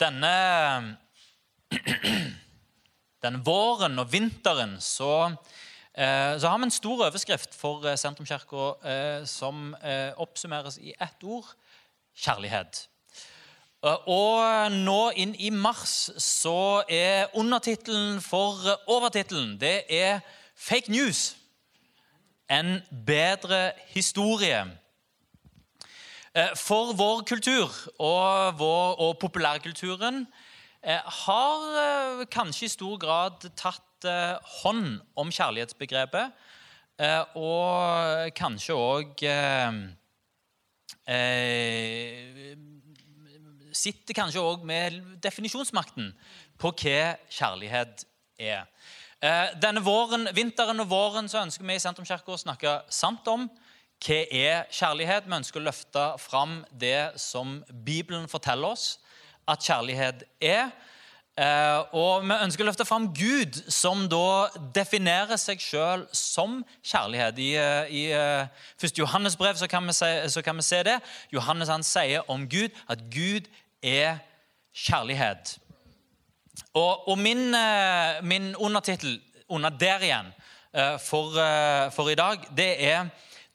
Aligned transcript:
Denne, 0.00 0.96
denne 3.22 3.42
våren 3.46 4.00
og 4.02 4.08
vinteren 4.10 4.72
så, 4.82 5.28
eh, 5.94 6.34
så 6.34 6.50
har 6.50 6.58
vi 6.58 6.66
en 6.66 6.74
stor 6.74 7.04
overskrift 7.06 7.54
for 7.54 7.86
eh, 7.86 7.94
Sentrumskirka 7.98 8.64
eh, 8.82 9.20
som 9.30 9.70
oppsummeres 10.18 10.80
i 10.82 10.96
ett 10.98 11.22
ord 11.22 11.46
kjærlighet. 12.18 12.88
Og 14.10 14.72
nå 14.72 15.00
inn 15.20 15.36
i 15.38 15.52
mars 15.52 16.10
så 16.18 16.82
er 16.88 17.30
undertittelen 17.36 18.18
for 18.24 18.64
overtittelen 18.90 19.58
det 19.60 19.84
er 19.92 20.20
'Fake 20.56 20.90
news'. 20.90 21.36
En 22.50 22.82
bedre 23.06 23.72
historie. 23.94 24.64
Eh, 26.34 26.50
For 26.58 26.90
vår 26.98 27.22
kultur 27.22 27.70
og, 28.02 28.56
vår, 28.58 28.96
og 28.98 29.18
populærkulturen 29.22 30.24
eh, 30.82 30.98
har 30.98 31.66
eh, 31.78 32.24
kanskje 32.26 32.66
i 32.66 32.72
stor 32.72 32.96
grad 32.98 33.46
tatt 33.54 33.82
hånd 34.60 34.98
om 35.16 35.30
kjærlighetsbegrepet. 35.32 36.34
Og 37.40 38.34
kanskje 38.36 38.74
òg 38.76 39.22
Sitter 43.72 44.18
kanskje 44.18 44.44
òg 44.44 44.66
med 44.68 44.98
definisjonsmakten 45.24 46.12
på 46.60 46.74
hva 46.82 47.14
kjærlighet 47.32 48.04
er. 48.36 48.68
Denne 49.56 49.80
våren, 49.80 50.28
vinteren 50.36 50.84
og 50.84 50.92
våren 50.92 51.32
så 51.32 51.46
ønsker 51.46 51.64
vi 51.64 51.78
i 51.78 51.80
Sentrumskirka 51.80 52.36
å 52.36 52.42
snakke 52.44 52.76
sant 52.92 53.24
om 53.32 53.48
hva 54.04 54.18
er 54.30 54.66
kjærlighet. 54.72 55.28
Vi 55.28 55.38
ønsker 55.38 55.60
å 55.60 55.68
løfte 55.68 56.04
fram 56.20 56.58
det 56.70 57.14
som 57.20 57.62
Bibelen 57.86 58.28
forteller 58.28 58.74
oss 58.74 58.98
at 59.48 59.64
kjærlighet 59.64 60.26
er. 60.40 60.68
Eh, 61.34 61.80
og 61.96 62.22
vi 62.22 62.36
ønsker 62.36 62.62
å 62.62 62.68
løfte 62.68 62.86
fram 62.86 63.08
Gud, 63.16 63.56
som 63.72 64.04
da 64.08 64.50
definerer 64.76 65.40
seg 65.40 65.62
sjøl 65.62 66.04
som 66.14 66.60
kjærlighet. 66.84 67.40
I, 67.40 67.50
eh, 67.58 67.90
i 67.90 68.04
første 68.78 69.00
1. 69.00 69.02
Johannes 69.02 69.36
brev 69.36 69.58
så 69.58 69.66
kan, 69.66 69.92
se, 69.92 70.12
så 70.30 70.42
kan 70.42 70.56
vi 70.56 70.62
se 70.62 70.82
det. 70.86 71.00
Johannes 71.32 71.72
han 71.72 71.82
sier 71.82 72.22
om 72.30 72.46
Gud 72.48 72.70
at 72.88 73.02
Gud 73.10 73.50
er 73.82 74.20
kjærlighet. 74.74 75.58
Og, 76.74 77.08
og 77.08 77.18
min, 77.18 77.54
eh, 77.54 78.22
min 78.22 78.54
undertittel 78.56 79.20
under 79.48 79.70
der 79.70 80.02
igjen 80.02 80.32
eh, 80.74 80.98
for, 80.98 81.34
eh, 81.38 81.90
for 81.92 82.10
i 82.10 82.14
dag, 82.18 82.46
det 82.56 82.84
er 82.84 83.06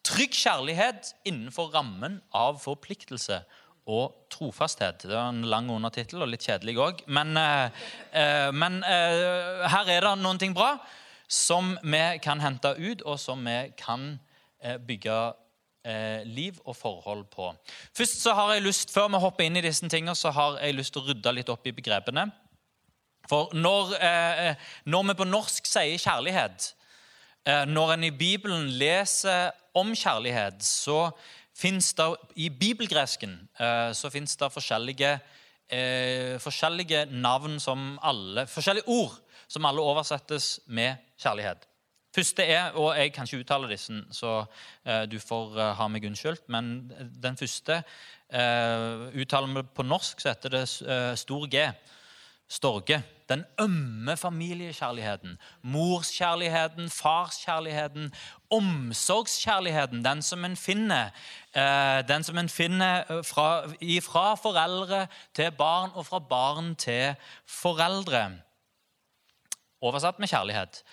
'Trygg 0.10 0.34
kjærlighet 0.34 1.12
innenfor 1.30 1.70
rammen 1.76 2.16
av 2.34 2.58
forpliktelse 2.64 3.44
og 3.90 4.16
trofasthet'. 4.34 5.06
Det 5.06 5.14
var 5.14 5.30
en 5.30 5.44
lang 5.46 5.70
undertittel 5.70 6.24
og 6.24 6.32
litt 6.32 6.48
kjedelig 6.48 6.78
òg. 6.82 7.04
Men, 7.06 7.38
eh, 7.38 7.70
eh, 8.14 8.52
men 8.52 8.82
eh, 8.84 9.68
her 9.70 9.86
er 9.86 10.02
det 10.02 10.16
noen 10.18 10.40
ting 10.42 10.56
bra 10.56 10.80
som 11.30 11.78
vi 11.84 12.02
kan 12.24 12.42
hente 12.42 12.74
ut, 12.74 13.04
og 13.06 13.20
som 13.20 13.46
vi 13.46 13.72
kan 13.78 14.20
eh, 14.64 14.78
bygge 14.78 15.34
eh, 15.86 16.26
liv 16.26 16.58
og 16.66 16.76
forhold 16.76 17.28
på. 17.30 17.52
Først 17.94 18.24
så 18.24 18.34
har 18.34 18.54
jeg 18.54 18.66
lyst, 18.66 18.94
Før 18.94 19.12
vi 19.14 19.22
hopper 19.22 19.46
inn 19.46 19.58
i 19.58 19.62
disse 19.62 19.86
tingene, 19.90 20.16
så 20.16 20.32
har 20.32 20.58
jeg 20.58 20.74
lyst 20.74 20.94
til 20.94 21.04
å 21.04 21.12
rydde 21.12 21.36
litt 21.38 21.54
opp 21.54 21.68
i 21.68 21.76
begrepene. 21.76 22.32
For 23.30 23.54
når, 23.54 23.94
eh, 24.02 24.56
når 24.86 25.12
vi 25.12 25.20
på 25.22 25.30
norsk 25.30 25.70
sier 25.70 25.98
kjærlighet, 26.02 26.74
når 27.50 27.94
en 27.94 28.04
i 28.04 28.12
Bibelen 28.12 28.66
leser 28.78 29.54
om 29.78 29.94
kjærlighet, 29.96 30.64
så 30.66 31.10
fins 31.60 31.94
det 31.98 32.08
i 32.40 32.50
bibelgresken 32.50 33.36
eh, 33.60 33.92
så 33.94 34.10
det 34.10 34.52
forskjellige, 34.54 35.20
eh, 35.70 36.38
forskjellige 36.40 37.06
navn 37.12 37.60
som 37.60 37.98
alle, 38.02 38.48
forskjellige 38.48 38.88
ord 38.88 39.18
som 39.48 39.66
alle 39.66 39.82
oversettes 39.82 40.60
med 40.68 40.96
kjærlighet. 41.20 41.66
Første 42.16 42.44
er, 42.44 42.72
og 42.74 42.98
jeg 42.98 43.14
kan 43.14 43.28
ikke 43.28 43.44
uttale 43.44 43.70
disse, 43.70 43.94
så 44.12 44.46
eh, 44.86 45.06
du 45.06 45.20
får 45.20 45.60
ha 45.78 45.88
meg 45.88 46.06
unnskyldt, 46.10 46.48
men 46.50 46.90
den 47.00 47.38
første 47.38 47.84
uttaler 48.30 49.56
vi 49.56 49.62
på 49.74 49.82
norsk, 49.82 50.20
så 50.22 50.30
heter 50.30 50.52
det 50.54 50.66
stor 51.18 51.48
G. 51.50 51.64
Storge. 52.50 53.04
Den 53.30 53.46
ømme 53.62 54.18
familiekjærligheten. 54.18 55.38
Morskjærligheten, 55.62 56.90
farskjærligheten, 56.90 58.14
omsorgskjærligheten. 58.50 60.06
Den 60.06 60.22
som 60.22 60.46
en 60.46 60.58
finner, 60.58 61.10
eh, 61.56 62.08
den 62.08 62.24
som 62.24 62.38
en 62.38 62.50
finner 62.50 63.04
eh, 63.10 63.24
fra, 63.24 63.68
fra 64.02 64.36
foreldre 64.36 65.08
til 65.34 65.52
barn 65.52 65.90
og 65.94 66.06
fra 66.06 66.20
barn 66.20 66.76
til 66.76 67.16
foreldre. 67.46 68.32
Oversatt 69.82 70.20
med 70.20 70.28
kjærlighet. 70.28 70.84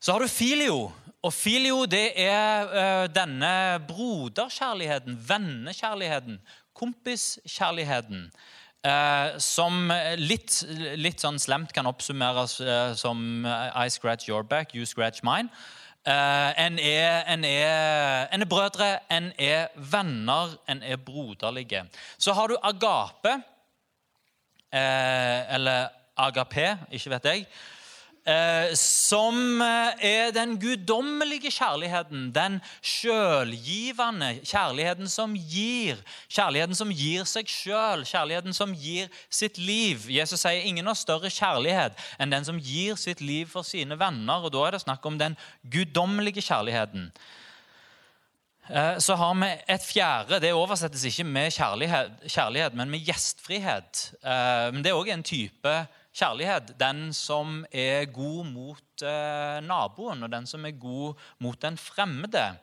Så 0.00 0.12
har 0.12 0.18
du 0.18 0.28
filio. 0.28 0.92
Og 1.22 1.32
filio 1.32 1.84
det 1.84 2.12
er 2.20 2.68
eh, 2.68 3.08
denne 3.14 3.80
broderkjærligheten, 3.88 5.28
vennekjærligheten, 5.28 6.40
kompiskjærligheten. 6.74 8.30
Eh, 8.84 9.38
som 9.40 9.88
litt, 10.20 10.58
litt 11.00 11.22
sånn 11.24 11.38
slemt 11.40 11.72
kan 11.72 11.88
oppsummeres 11.88 12.58
eh, 12.60 12.92
som 13.00 13.46
I 13.46 13.88
scratch 13.88 14.28
your 14.28 14.44
back, 14.44 14.74
you 14.76 14.84
scratch 14.84 15.24
mine. 15.24 15.48
Eh, 16.04 16.60
en, 16.60 16.78
er, 16.78 17.22
en, 17.32 17.44
er, 17.48 18.26
en 18.28 18.44
er 18.44 18.48
brødre, 18.48 18.90
en 19.08 19.30
er 19.40 19.70
venner, 19.74 20.52
en 20.68 20.82
er 20.84 20.98
broderlige. 21.00 21.86
Så 22.20 22.34
har 22.36 22.52
du 22.52 22.58
agape, 22.60 23.38
eh, 24.68 25.54
eller 25.54 25.88
agape, 26.20 26.74
ikke 26.92 27.14
vet 27.14 27.30
jeg, 27.30 27.46
eh, 27.48 27.73
som 28.80 29.60
er 29.60 30.30
den 30.32 30.54
guddommelige 30.60 31.50
kjærligheten. 31.52 32.30
Den 32.32 32.60
sjølgivende 32.80 34.38
kjærligheten 34.40 35.08
som 35.12 35.34
gir. 35.36 36.00
Kjærligheten 36.32 36.74
som 36.78 36.88
gir 36.88 37.24
seg 37.28 37.48
sjøl, 37.52 38.04
kjærligheten 38.08 38.56
som 38.56 38.72
gir 38.72 39.10
sitt 39.28 39.58
liv. 39.58 40.06
Jesus 40.08 40.40
sier 40.40 40.64
ingen 40.64 40.86
har 40.88 40.96
større 40.96 41.28
kjærlighet 41.28 42.00
enn 42.18 42.32
den 42.32 42.44
som 42.48 42.58
gir 42.58 42.96
sitt 42.96 43.20
liv 43.20 43.46
for 43.52 43.62
sine 43.62 43.98
venner. 44.00 44.44
og 44.44 44.52
Da 44.52 44.66
er 44.66 44.70
det 44.78 44.84
snakk 44.86 45.04
om 45.06 45.18
den 45.18 45.36
guddommelige 45.70 46.40
kjærligheten. 46.40 47.10
Eh, 48.70 48.98
Så 48.98 49.16
har 49.16 49.34
vi 49.34 49.50
et 49.68 49.82
fjerde. 49.84 50.40
Det 50.40 50.52
oversettes 50.54 51.04
ikke 51.04 51.24
med 51.24 51.52
kjærlighet, 51.52 52.10
kjærlighet 52.26 52.74
men 52.74 52.90
med 52.90 53.04
gjestfrihet. 53.04 54.14
Eh, 54.24 54.72
Men 54.72 54.82
det 54.82 54.90
er 54.90 54.96
òg 54.96 55.12
en 55.12 55.22
type 55.22 55.52
kjærlighet. 55.62 56.00
Den 56.14 57.12
som 57.12 57.64
er 57.72 58.04
god 58.06 58.46
mot 58.46 59.02
eh, 59.02 59.60
naboen, 59.66 60.22
og 60.22 60.30
den 60.30 60.46
som 60.46 60.64
er 60.64 60.78
god 60.78 61.14
mot 61.38 61.60
den 61.62 61.76
fremmede. 61.76 62.56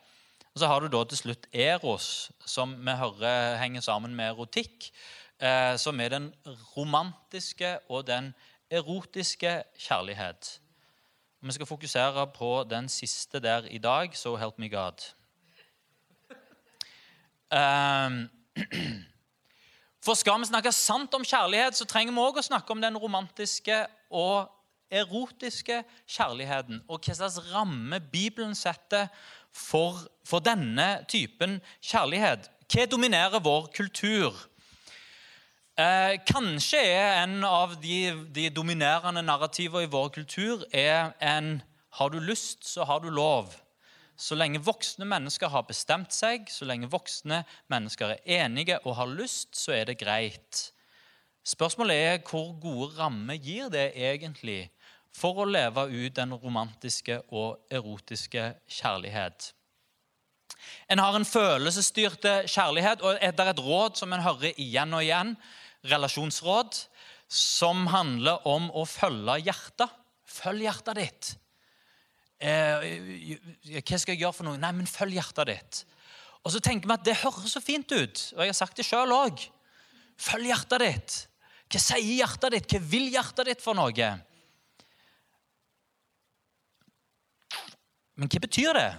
Og 0.53 0.59
Så 0.59 0.67
har 0.67 0.79
du 0.79 0.87
da 0.87 1.03
til 1.03 1.17
slutt 1.17 1.47
eros, 1.53 2.31
som 2.45 2.75
vi 2.85 2.91
hører 2.91 3.57
henger 3.57 3.81
sammen 3.81 4.15
med 4.15 4.25
erotikk. 4.25 4.91
eh, 5.39 5.77
Som 5.77 5.99
er 5.99 6.09
den 6.09 6.33
romantiske 6.77 7.79
og 7.89 8.07
den 8.07 8.33
erotiske 8.69 9.63
kjærlighet. 9.77 10.59
Og 11.41 11.47
Vi 11.47 11.51
skal 11.51 11.65
fokusere 11.65 12.27
på 12.27 12.63
den 12.69 12.89
siste 12.89 13.39
der 13.39 13.65
i 13.65 13.77
dag. 13.77 14.15
So 14.15 14.35
help 14.35 14.59
me 14.59 14.69
God. 14.69 15.13
Ehm, 17.51 18.29
For 20.01 20.17
skal 20.17 20.41
vi 20.41 20.49
snakke 20.49 20.71
sant 20.73 21.13
om 21.13 21.25
kjærlighet, 21.25 21.77
så 21.77 21.85
trenger 21.85 22.15
vi 22.15 22.23
òg 22.23 22.39
å 22.41 22.45
snakke 22.45 22.73
om 22.73 22.81
den 22.81 22.97
romantiske 22.97 23.83
og 24.09 24.49
erotiske 24.91 25.83
kjærligheten. 26.09 26.81
Og 26.89 27.05
hva 27.05 27.15
slags 27.15 27.37
ramme 27.51 28.01
Bibelen 28.11 28.55
setter 28.57 29.11
for, 29.53 29.99
for 30.25 30.41
denne 30.41 31.03
typen 31.11 31.59
kjærlighet. 31.85 32.49
Hva 32.71 32.87
dominerer 32.89 33.43
vår 33.45 33.69
kultur? 33.75 34.33
Eh, 35.77 36.17
kanskje 36.27 36.81
er 36.81 37.21
en 37.21 37.43
av 37.45 37.77
de, 37.83 38.09
de 38.33 38.49
dominerende 38.49 39.21
narrativene 39.21 39.85
i 39.85 39.91
vår 39.91 40.09
kultur 40.17 40.65
er 40.73 41.13
en 41.21 41.61
'har 41.91 42.09
du 42.09 42.19
lyst, 42.19 42.65
så 42.65 42.83
har 42.83 42.99
du 42.99 43.09
lov'. 43.09 43.60
Så 44.21 44.37
lenge 44.37 44.61
voksne 44.61 45.07
mennesker 45.09 45.49
har 45.49 45.65
bestemt 45.65 46.13
seg, 46.13 46.45
så 46.53 46.67
lenge 46.69 46.91
voksne 46.91 47.41
mennesker 47.73 48.13
er 48.13 48.43
enige 48.43 48.77
og 48.85 48.99
har 48.99 49.09
lyst, 49.09 49.55
så 49.57 49.73
er 49.79 49.89
det 49.89 49.97
greit. 50.01 50.67
Spørsmålet 51.41 51.97
er 51.97 52.19
hvor 52.27 52.51
gode 52.61 52.91
rammer 52.99 53.39
gir 53.41 53.71
det 53.73 53.87
egentlig 53.97 54.67
for 55.15 55.41
å 55.41 55.47
leve 55.49 55.87
ut 55.89 56.13
den 56.15 56.35
romantiske 56.37 57.17
og 57.33 57.65
erotiske 57.73 58.45
kjærlighet. 58.69 59.49
En 60.93 61.01
har 61.01 61.17
en 61.17 61.25
følelsesstyrte 61.25 62.43
kjærlighet, 62.45 63.01
og 63.01 63.17
det 63.17 63.41
er 63.41 63.53
et 63.55 63.65
råd 63.65 63.97
som 63.97 64.13
en 64.13 64.21
hører 64.21 64.53
igjen 64.61 64.93
og 64.93 65.01
igjen, 65.01 65.33
relasjonsråd, 65.89 66.77
som 67.31 67.87
handler 67.89 68.45
om 68.47 68.69
å 68.77 68.85
følge 68.85 69.41
hjertet. 69.47 69.97
Følg 70.29 70.67
hjertet 70.67 70.99
ditt. 70.99 71.31
Eh, 72.41 73.37
hva 73.77 73.99
skal 74.01 74.15
jeg 74.15 74.23
gjøre 74.23 74.33
for 74.33 74.47
noe? 74.47 74.57
Nei, 74.57 74.71
men 74.73 74.89
følg 74.89 75.19
hjertet 75.19 75.51
ditt. 75.51 75.81
Og 76.41 76.53
så 76.55 76.61
tenker 76.63 76.89
vi 76.89 76.95
at 76.95 77.05
det 77.05 77.19
høres 77.21 77.53
så 77.53 77.61
fint 77.61 77.91
ut, 77.93 78.23
og 78.33 78.41
jeg 78.41 78.49
har 78.49 78.57
sagt 78.57 78.79
det 78.79 78.87
sjøl 78.87 79.13
òg. 79.13 79.43
Følg 80.21 80.49
hjertet 80.49 80.81
ditt. 80.81 81.17
Hva 81.71 81.81
sier 81.81 82.17
hjertet 82.17 82.55
ditt? 82.55 82.73
Hva 82.73 82.81
vil 82.91 83.07
hjertet 83.13 83.51
ditt 83.51 83.61
for 83.63 83.77
noe? 83.77 84.09
Men 88.17 88.29
hva 88.29 88.41
betyr 88.43 88.77
det? 88.77 88.89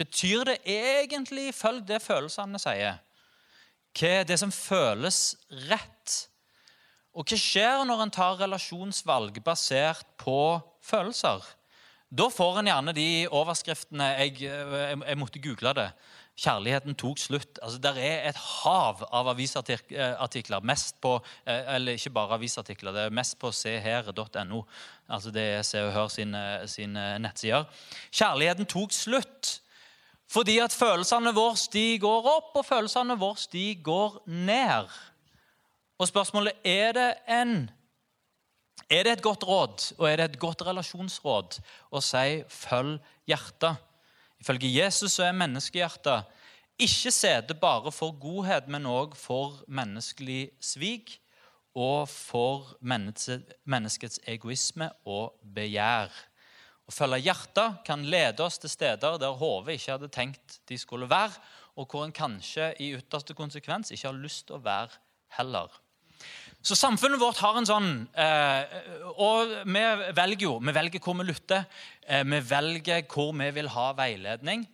Betyr 0.00 0.48
det 0.48 0.56
egentlig 0.66 1.52
følg 1.54 1.84
det 1.86 2.00
følelsene 2.02 2.58
sier? 2.58 3.02
Hva 3.94 4.14
er 4.20 4.24
det 4.26 4.40
som 4.40 4.50
føles 4.50 5.18
rett? 5.68 6.16
Og 7.14 7.28
hva 7.28 7.38
skjer 7.38 7.84
når 7.86 8.02
en 8.02 8.14
tar 8.16 8.40
relasjonsvalg 8.40 9.38
basert 9.44 10.08
på 10.18 10.56
følelser? 10.82 11.44
Da 12.14 12.28
får 12.30 12.60
en 12.60 12.68
gjerne 12.70 12.92
de 12.94 13.06
overskriftene 13.34 14.06
jeg, 14.20 14.44
jeg, 14.44 14.98
jeg 15.02 15.18
måtte 15.18 15.40
google 15.42 15.72
det. 15.74 15.88
Kjærligheten 16.38 16.94
tok 16.98 17.18
slutt. 17.18 17.58
Altså, 17.62 17.78
Der 17.82 17.98
er 17.98 18.28
et 18.28 18.38
hav 18.38 19.02
av 19.10 19.28
avisartikler. 19.32 20.60
mest 20.62 21.00
på, 21.00 21.18
Eller 21.46 21.92
ikke 21.92 22.10
bare 22.10 22.34
avisartikler, 22.34 22.92
det 22.92 23.02
er 23.02 23.10
mest 23.10 23.38
på 23.38 23.50
seher.no. 23.50 24.62
Altså 25.08 25.30
det 25.30 25.42
er 25.42 25.62
Se 25.62 25.82
og 25.82 25.92
Hør 25.92 26.08
sine, 26.08 26.68
sine 26.68 27.18
nettsider. 27.18 27.64
Kjærligheten 28.12 28.66
tok 28.66 28.92
slutt. 28.92 29.60
Fordi 30.28 30.58
at 30.58 30.72
følelsene 30.72 31.34
våre 31.34 31.56
de 31.72 31.98
går 31.98 32.26
opp, 32.36 32.54
og 32.54 32.64
følelsene 32.66 33.18
våre 33.18 33.48
de 33.52 33.74
går 33.74 34.22
ned. 34.26 34.88
Og 35.98 36.08
spørsmålet 36.08 36.52
er 36.64 36.92
det 36.92 37.14
en 37.28 37.70
Er 38.90 39.06
det 39.06 39.12
et 39.12 39.22
godt 39.24 39.44
råd, 39.46 39.94
og 39.98 40.06
er 40.10 40.16
det 40.16 40.24
et 40.30 40.40
godt 40.42 40.62
relasjonsråd 40.66 41.58
å 41.90 42.00
si 42.02 42.42
'følg 42.48 42.98
hjertet'? 43.26 43.80
Ifølge 44.40 44.74
Jesus 44.74 45.12
så 45.12 45.24
er 45.24 45.32
menneskehjertet 45.32 46.26
ikke 46.78 47.10
sete 47.14 47.54
bare 47.54 47.92
for 47.94 48.12
godhet, 48.18 48.66
men 48.68 48.86
òg 48.86 49.14
for 49.16 49.62
menneskelig 49.70 50.50
svik 50.60 51.20
og 51.74 52.08
for 52.10 52.74
menneskets 52.82 54.20
egoisme 54.26 54.90
og 55.06 55.38
begjær. 55.54 56.10
Å 56.84 56.92
følge 56.92 57.22
hjertet 57.24 57.78
kan 57.86 58.04
lede 58.04 58.44
oss 58.44 58.58
til 58.60 58.72
steder 58.72 59.16
der 59.22 59.38
hodet 59.38 59.78
ikke 59.78 59.94
hadde 59.94 60.10
tenkt 60.12 60.58
de 60.68 60.78
skulle 60.78 61.08
være, 61.08 61.38
og 61.78 61.88
hvor 61.88 62.04
en 62.04 62.14
kanskje 62.14 62.72
i 62.82 62.92
ytterste 62.98 63.34
konsekvens 63.34 63.90
ikke 63.90 64.10
har 64.10 64.18
lyst 64.18 64.46
til 64.48 64.58
å 64.58 64.64
være 64.66 64.92
heller. 65.38 65.70
Så 66.64 66.76
samfunnet 66.80 67.20
vårt 67.20 67.42
har 67.44 67.58
en 67.60 67.66
sånn 67.68 67.88
eh, 68.16 68.76
Og 69.20 69.50
vi 69.68 69.82
velger 70.16 70.46
jo 70.46 70.54
vi 70.64 70.72
velger 70.72 71.02
hvor 71.04 71.18
vi 71.18 71.26
lytter. 71.28 71.66
Eh, 72.08 72.22
vi 72.24 72.38
velger 72.40 73.02
hvor 73.04 73.34
vi 73.36 73.50
vil 73.52 73.68
ha 73.74 73.90
veiledning. 73.98 74.64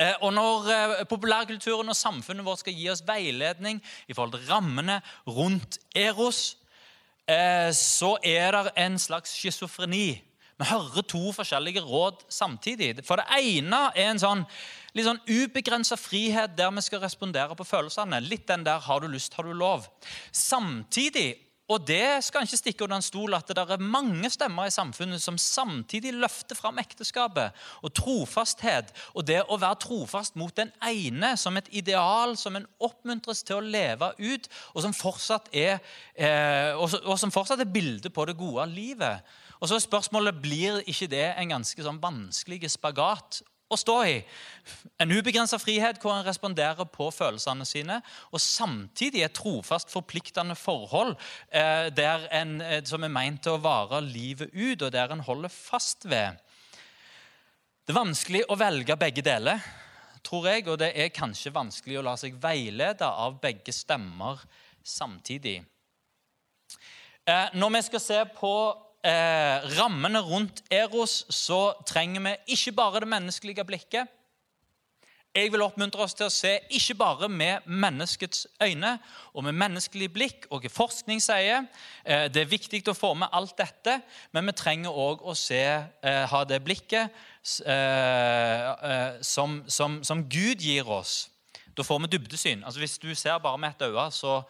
Eh, 0.00 0.14
og 0.24 0.32
når 0.32 0.70
eh, 0.72 0.94
populærkulturen 1.10 1.92
og 1.92 1.98
samfunnet 1.98 2.46
vårt 2.46 2.62
skal 2.62 2.76
gi 2.78 2.88
oss 2.88 3.04
veiledning 3.06 3.82
i 4.08 4.16
forhold 4.16 4.38
til 4.38 4.48
rammene 4.48 5.00
rundt 5.26 5.76
Eros, 5.92 6.56
eh, 7.28 7.68
så 7.76 8.14
er 8.24 8.56
det 8.56 8.72
en 8.80 8.96
slags 9.02 9.36
schizofreni 9.36 10.22
vi 10.58 10.66
hører 10.66 11.04
to 11.06 11.32
forskjellige 11.36 11.84
råd 11.86 12.24
samtidig. 12.34 13.04
For 13.06 13.20
det 13.20 13.28
ene 13.38 13.78
er 13.94 14.10
en 14.10 14.22
sånn, 14.22 14.46
litt 14.96 15.06
sånn 15.06 15.20
ubegrensa 15.28 15.98
frihet 16.00 16.56
der 16.58 16.72
vi 16.74 16.82
skal 16.82 17.04
respondere 17.04 17.54
på 17.58 17.66
følelsene. 17.66 18.18
Litt 18.26 18.48
den 18.48 18.64
der 18.64 18.80
'har 18.80 19.00
du 19.00 19.06
lyst, 19.06 19.34
har 19.34 19.44
du 19.44 19.52
lov'. 19.52 19.86
Samtidig 20.32 21.48
og 21.68 21.84
det 21.84 22.24
skal 22.24 22.46
ikke 22.46 22.56
stikke 22.56 22.84
under 22.86 22.96
en 22.96 23.04
stol 23.04 23.34
at 23.36 23.50
det 23.52 23.60
er 23.60 23.82
mange 23.84 24.30
stemmer 24.32 24.70
i 24.70 24.72
samfunnet 24.72 25.20
som 25.20 25.36
samtidig 25.36 26.14
løfter 26.16 26.56
fram 26.56 26.80
ekteskapet 26.80 27.52
og 27.84 27.92
trofasthet. 27.92 28.94
Og 29.12 29.26
det 29.28 29.42
å 29.44 29.58
være 29.60 29.76
trofast 29.84 30.38
mot 30.40 30.54
den 30.56 30.72
ene 30.80 31.34
som 31.36 31.60
et 31.60 31.68
ideal 31.76 32.38
som 32.40 32.56
en 32.56 32.66
oppmuntres 32.80 33.44
til 33.44 33.58
å 33.58 33.66
leve 33.66 34.14
ut, 34.16 34.48
og 34.72 34.86
som 34.86 34.96
fortsatt 34.96 35.52
er, 35.52 35.82
eh, 36.16 36.72
og 36.72 37.18
som 37.20 37.34
fortsatt 37.34 37.60
er 37.60 37.68
bildet 37.68 38.14
på 38.16 38.24
det 38.24 38.38
gode 38.40 38.64
livet. 38.72 39.20
Og 39.58 39.68
så 39.68 39.76
er 39.76 39.84
spørsmålet 39.84 40.42
blir 40.42 40.82
ikke 40.86 41.10
det 41.10 41.26
en 41.34 41.56
ganske 41.56 41.84
sånn 41.84 42.00
vanskelig 42.02 42.70
spagat 42.70 43.40
å 43.68 43.76
stå 43.76 43.96
i. 44.08 44.16
En 45.02 45.12
ubegrensa 45.12 45.58
frihet 45.60 46.00
hvor 46.00 46.14
en 46.14 46.24
responderer 46.26 46.88
på 46.92 47.10
følelsene 47.12 47.66
sine, 47.68 47.98
og 48.32 48.40
samtidig 48.40 49.24
et 49.26 49.36
trofast, 49.36 49.92
forpliktende 49.92 50.56
forhold 50.56 51.16
eh, 51.50 51.90
en, 51.92 52.60
eh, 52.64 52.80
som 52.88 53.04
er 53.04 53.12
meint 53.12 53.42
til 53.44 53.58
å 53.58 53.62
vare 53.62 54.00
livet 54.04 54.54
ut, 54.54 54.82
og 54.82 54.92
der 54.94 55.12
en 55.12 55.24
holder 55.26 55.52
fast 55.52 56.08
ved. 56.08 56.40
Det 57.84 57.92
er 57.92 58.00
vanskelig 58.00 58.46
å 58.48 58.56
velge 58.60 58.96
begge 59.00 59.24
deler, 59.24 59.60
tror 60.24 60.48
jeg, 60.50 60.66
og 60.68 60.80
det 60.80 60.92
er 60.96 61.14
kanskje 61.14 61.54
vanskelig 61.54 62.00
å 62.00 62.06
la 62.08 62.16
seg 62.20 62.40
veilede 62.40 63.06
av 63.06 63.38
begge 63.42 63.72
stemmer 63.72 64.40
samtidig. 64.84 65.60
Eh, 67.28 67.48
når 67.52 67.76
vi 67.76 67.84
skal 67.84 68.00
se 68.00 68.22
på 68.32 68.52
eh, 69.04 69.66
rammene 69.78 70.20
rundt 70.24 70.62
Eros, 70.70 71.24
så 71.30 71.72
trenger 71.86 72.24
vi 72.24 72.54
ikke 72.56 72.76
bare 72.78 73.02
det 73.04 73.10
menneskelige 73.10 73.64
blikket. 73.64 74.14
Jeg 75.36 75.52
vil 75.52 75.62
oppmuntre 75.62 76.02
oss 76.02 76.16
til 76.16 76.26
å 76.26 76.32
se 76.32 76.54
ikke 76.74 76.96
bare 76.98 77.28
med 77.30 77.66
menneskets 77.68 78.46
øyne 78.64 78.94
og 79.36 79.44
med 79.44 79.58
menneskelig 79.60 80.08
blikk, 80.10 80.46
og 80.50 80.64
forskning 80.72 81.20
sier. 81.22 81.68
Eh, 82.04 82.26
det 82.32 82.42
er 82.42 82.50
viktig 82.50 82.80
å 82.88 82.96
få 82.96 83.12
med 83.14 83.30
alt 83.32 83.54
dette, 83.60 84.00
men 84.32 84.48
vi 84.48 84.56
trenger 84.56 84.90
òg 84.90 85.22
å 85.22 85.36
se, 85.38 85.62
eh, 86.02 86.24
ha 86.32 86.44
det 86.48 86.62
blikket 86.64 87.12
eh, 87.66 89.20
som, 89.20 89.60
som, 89.68 90.00
som 90.02 90.24
Gud 90.26 90.64
gir 90.64 90.88
oss. 90.88 91.28
Da 91.76 91.84
får 91.86 92.00
vi 92.02 92.16
dybdesyn. 92.16 92.64
Altså 92.64 92.80
Hvis 92.80 92.98
du 92.98 93.14
ser 93.14 93.38
bare 93.38 93.58
med 93.58 93.76
ett 93.76 93.86
øye, 93.86 94.10
så 94.10 94.40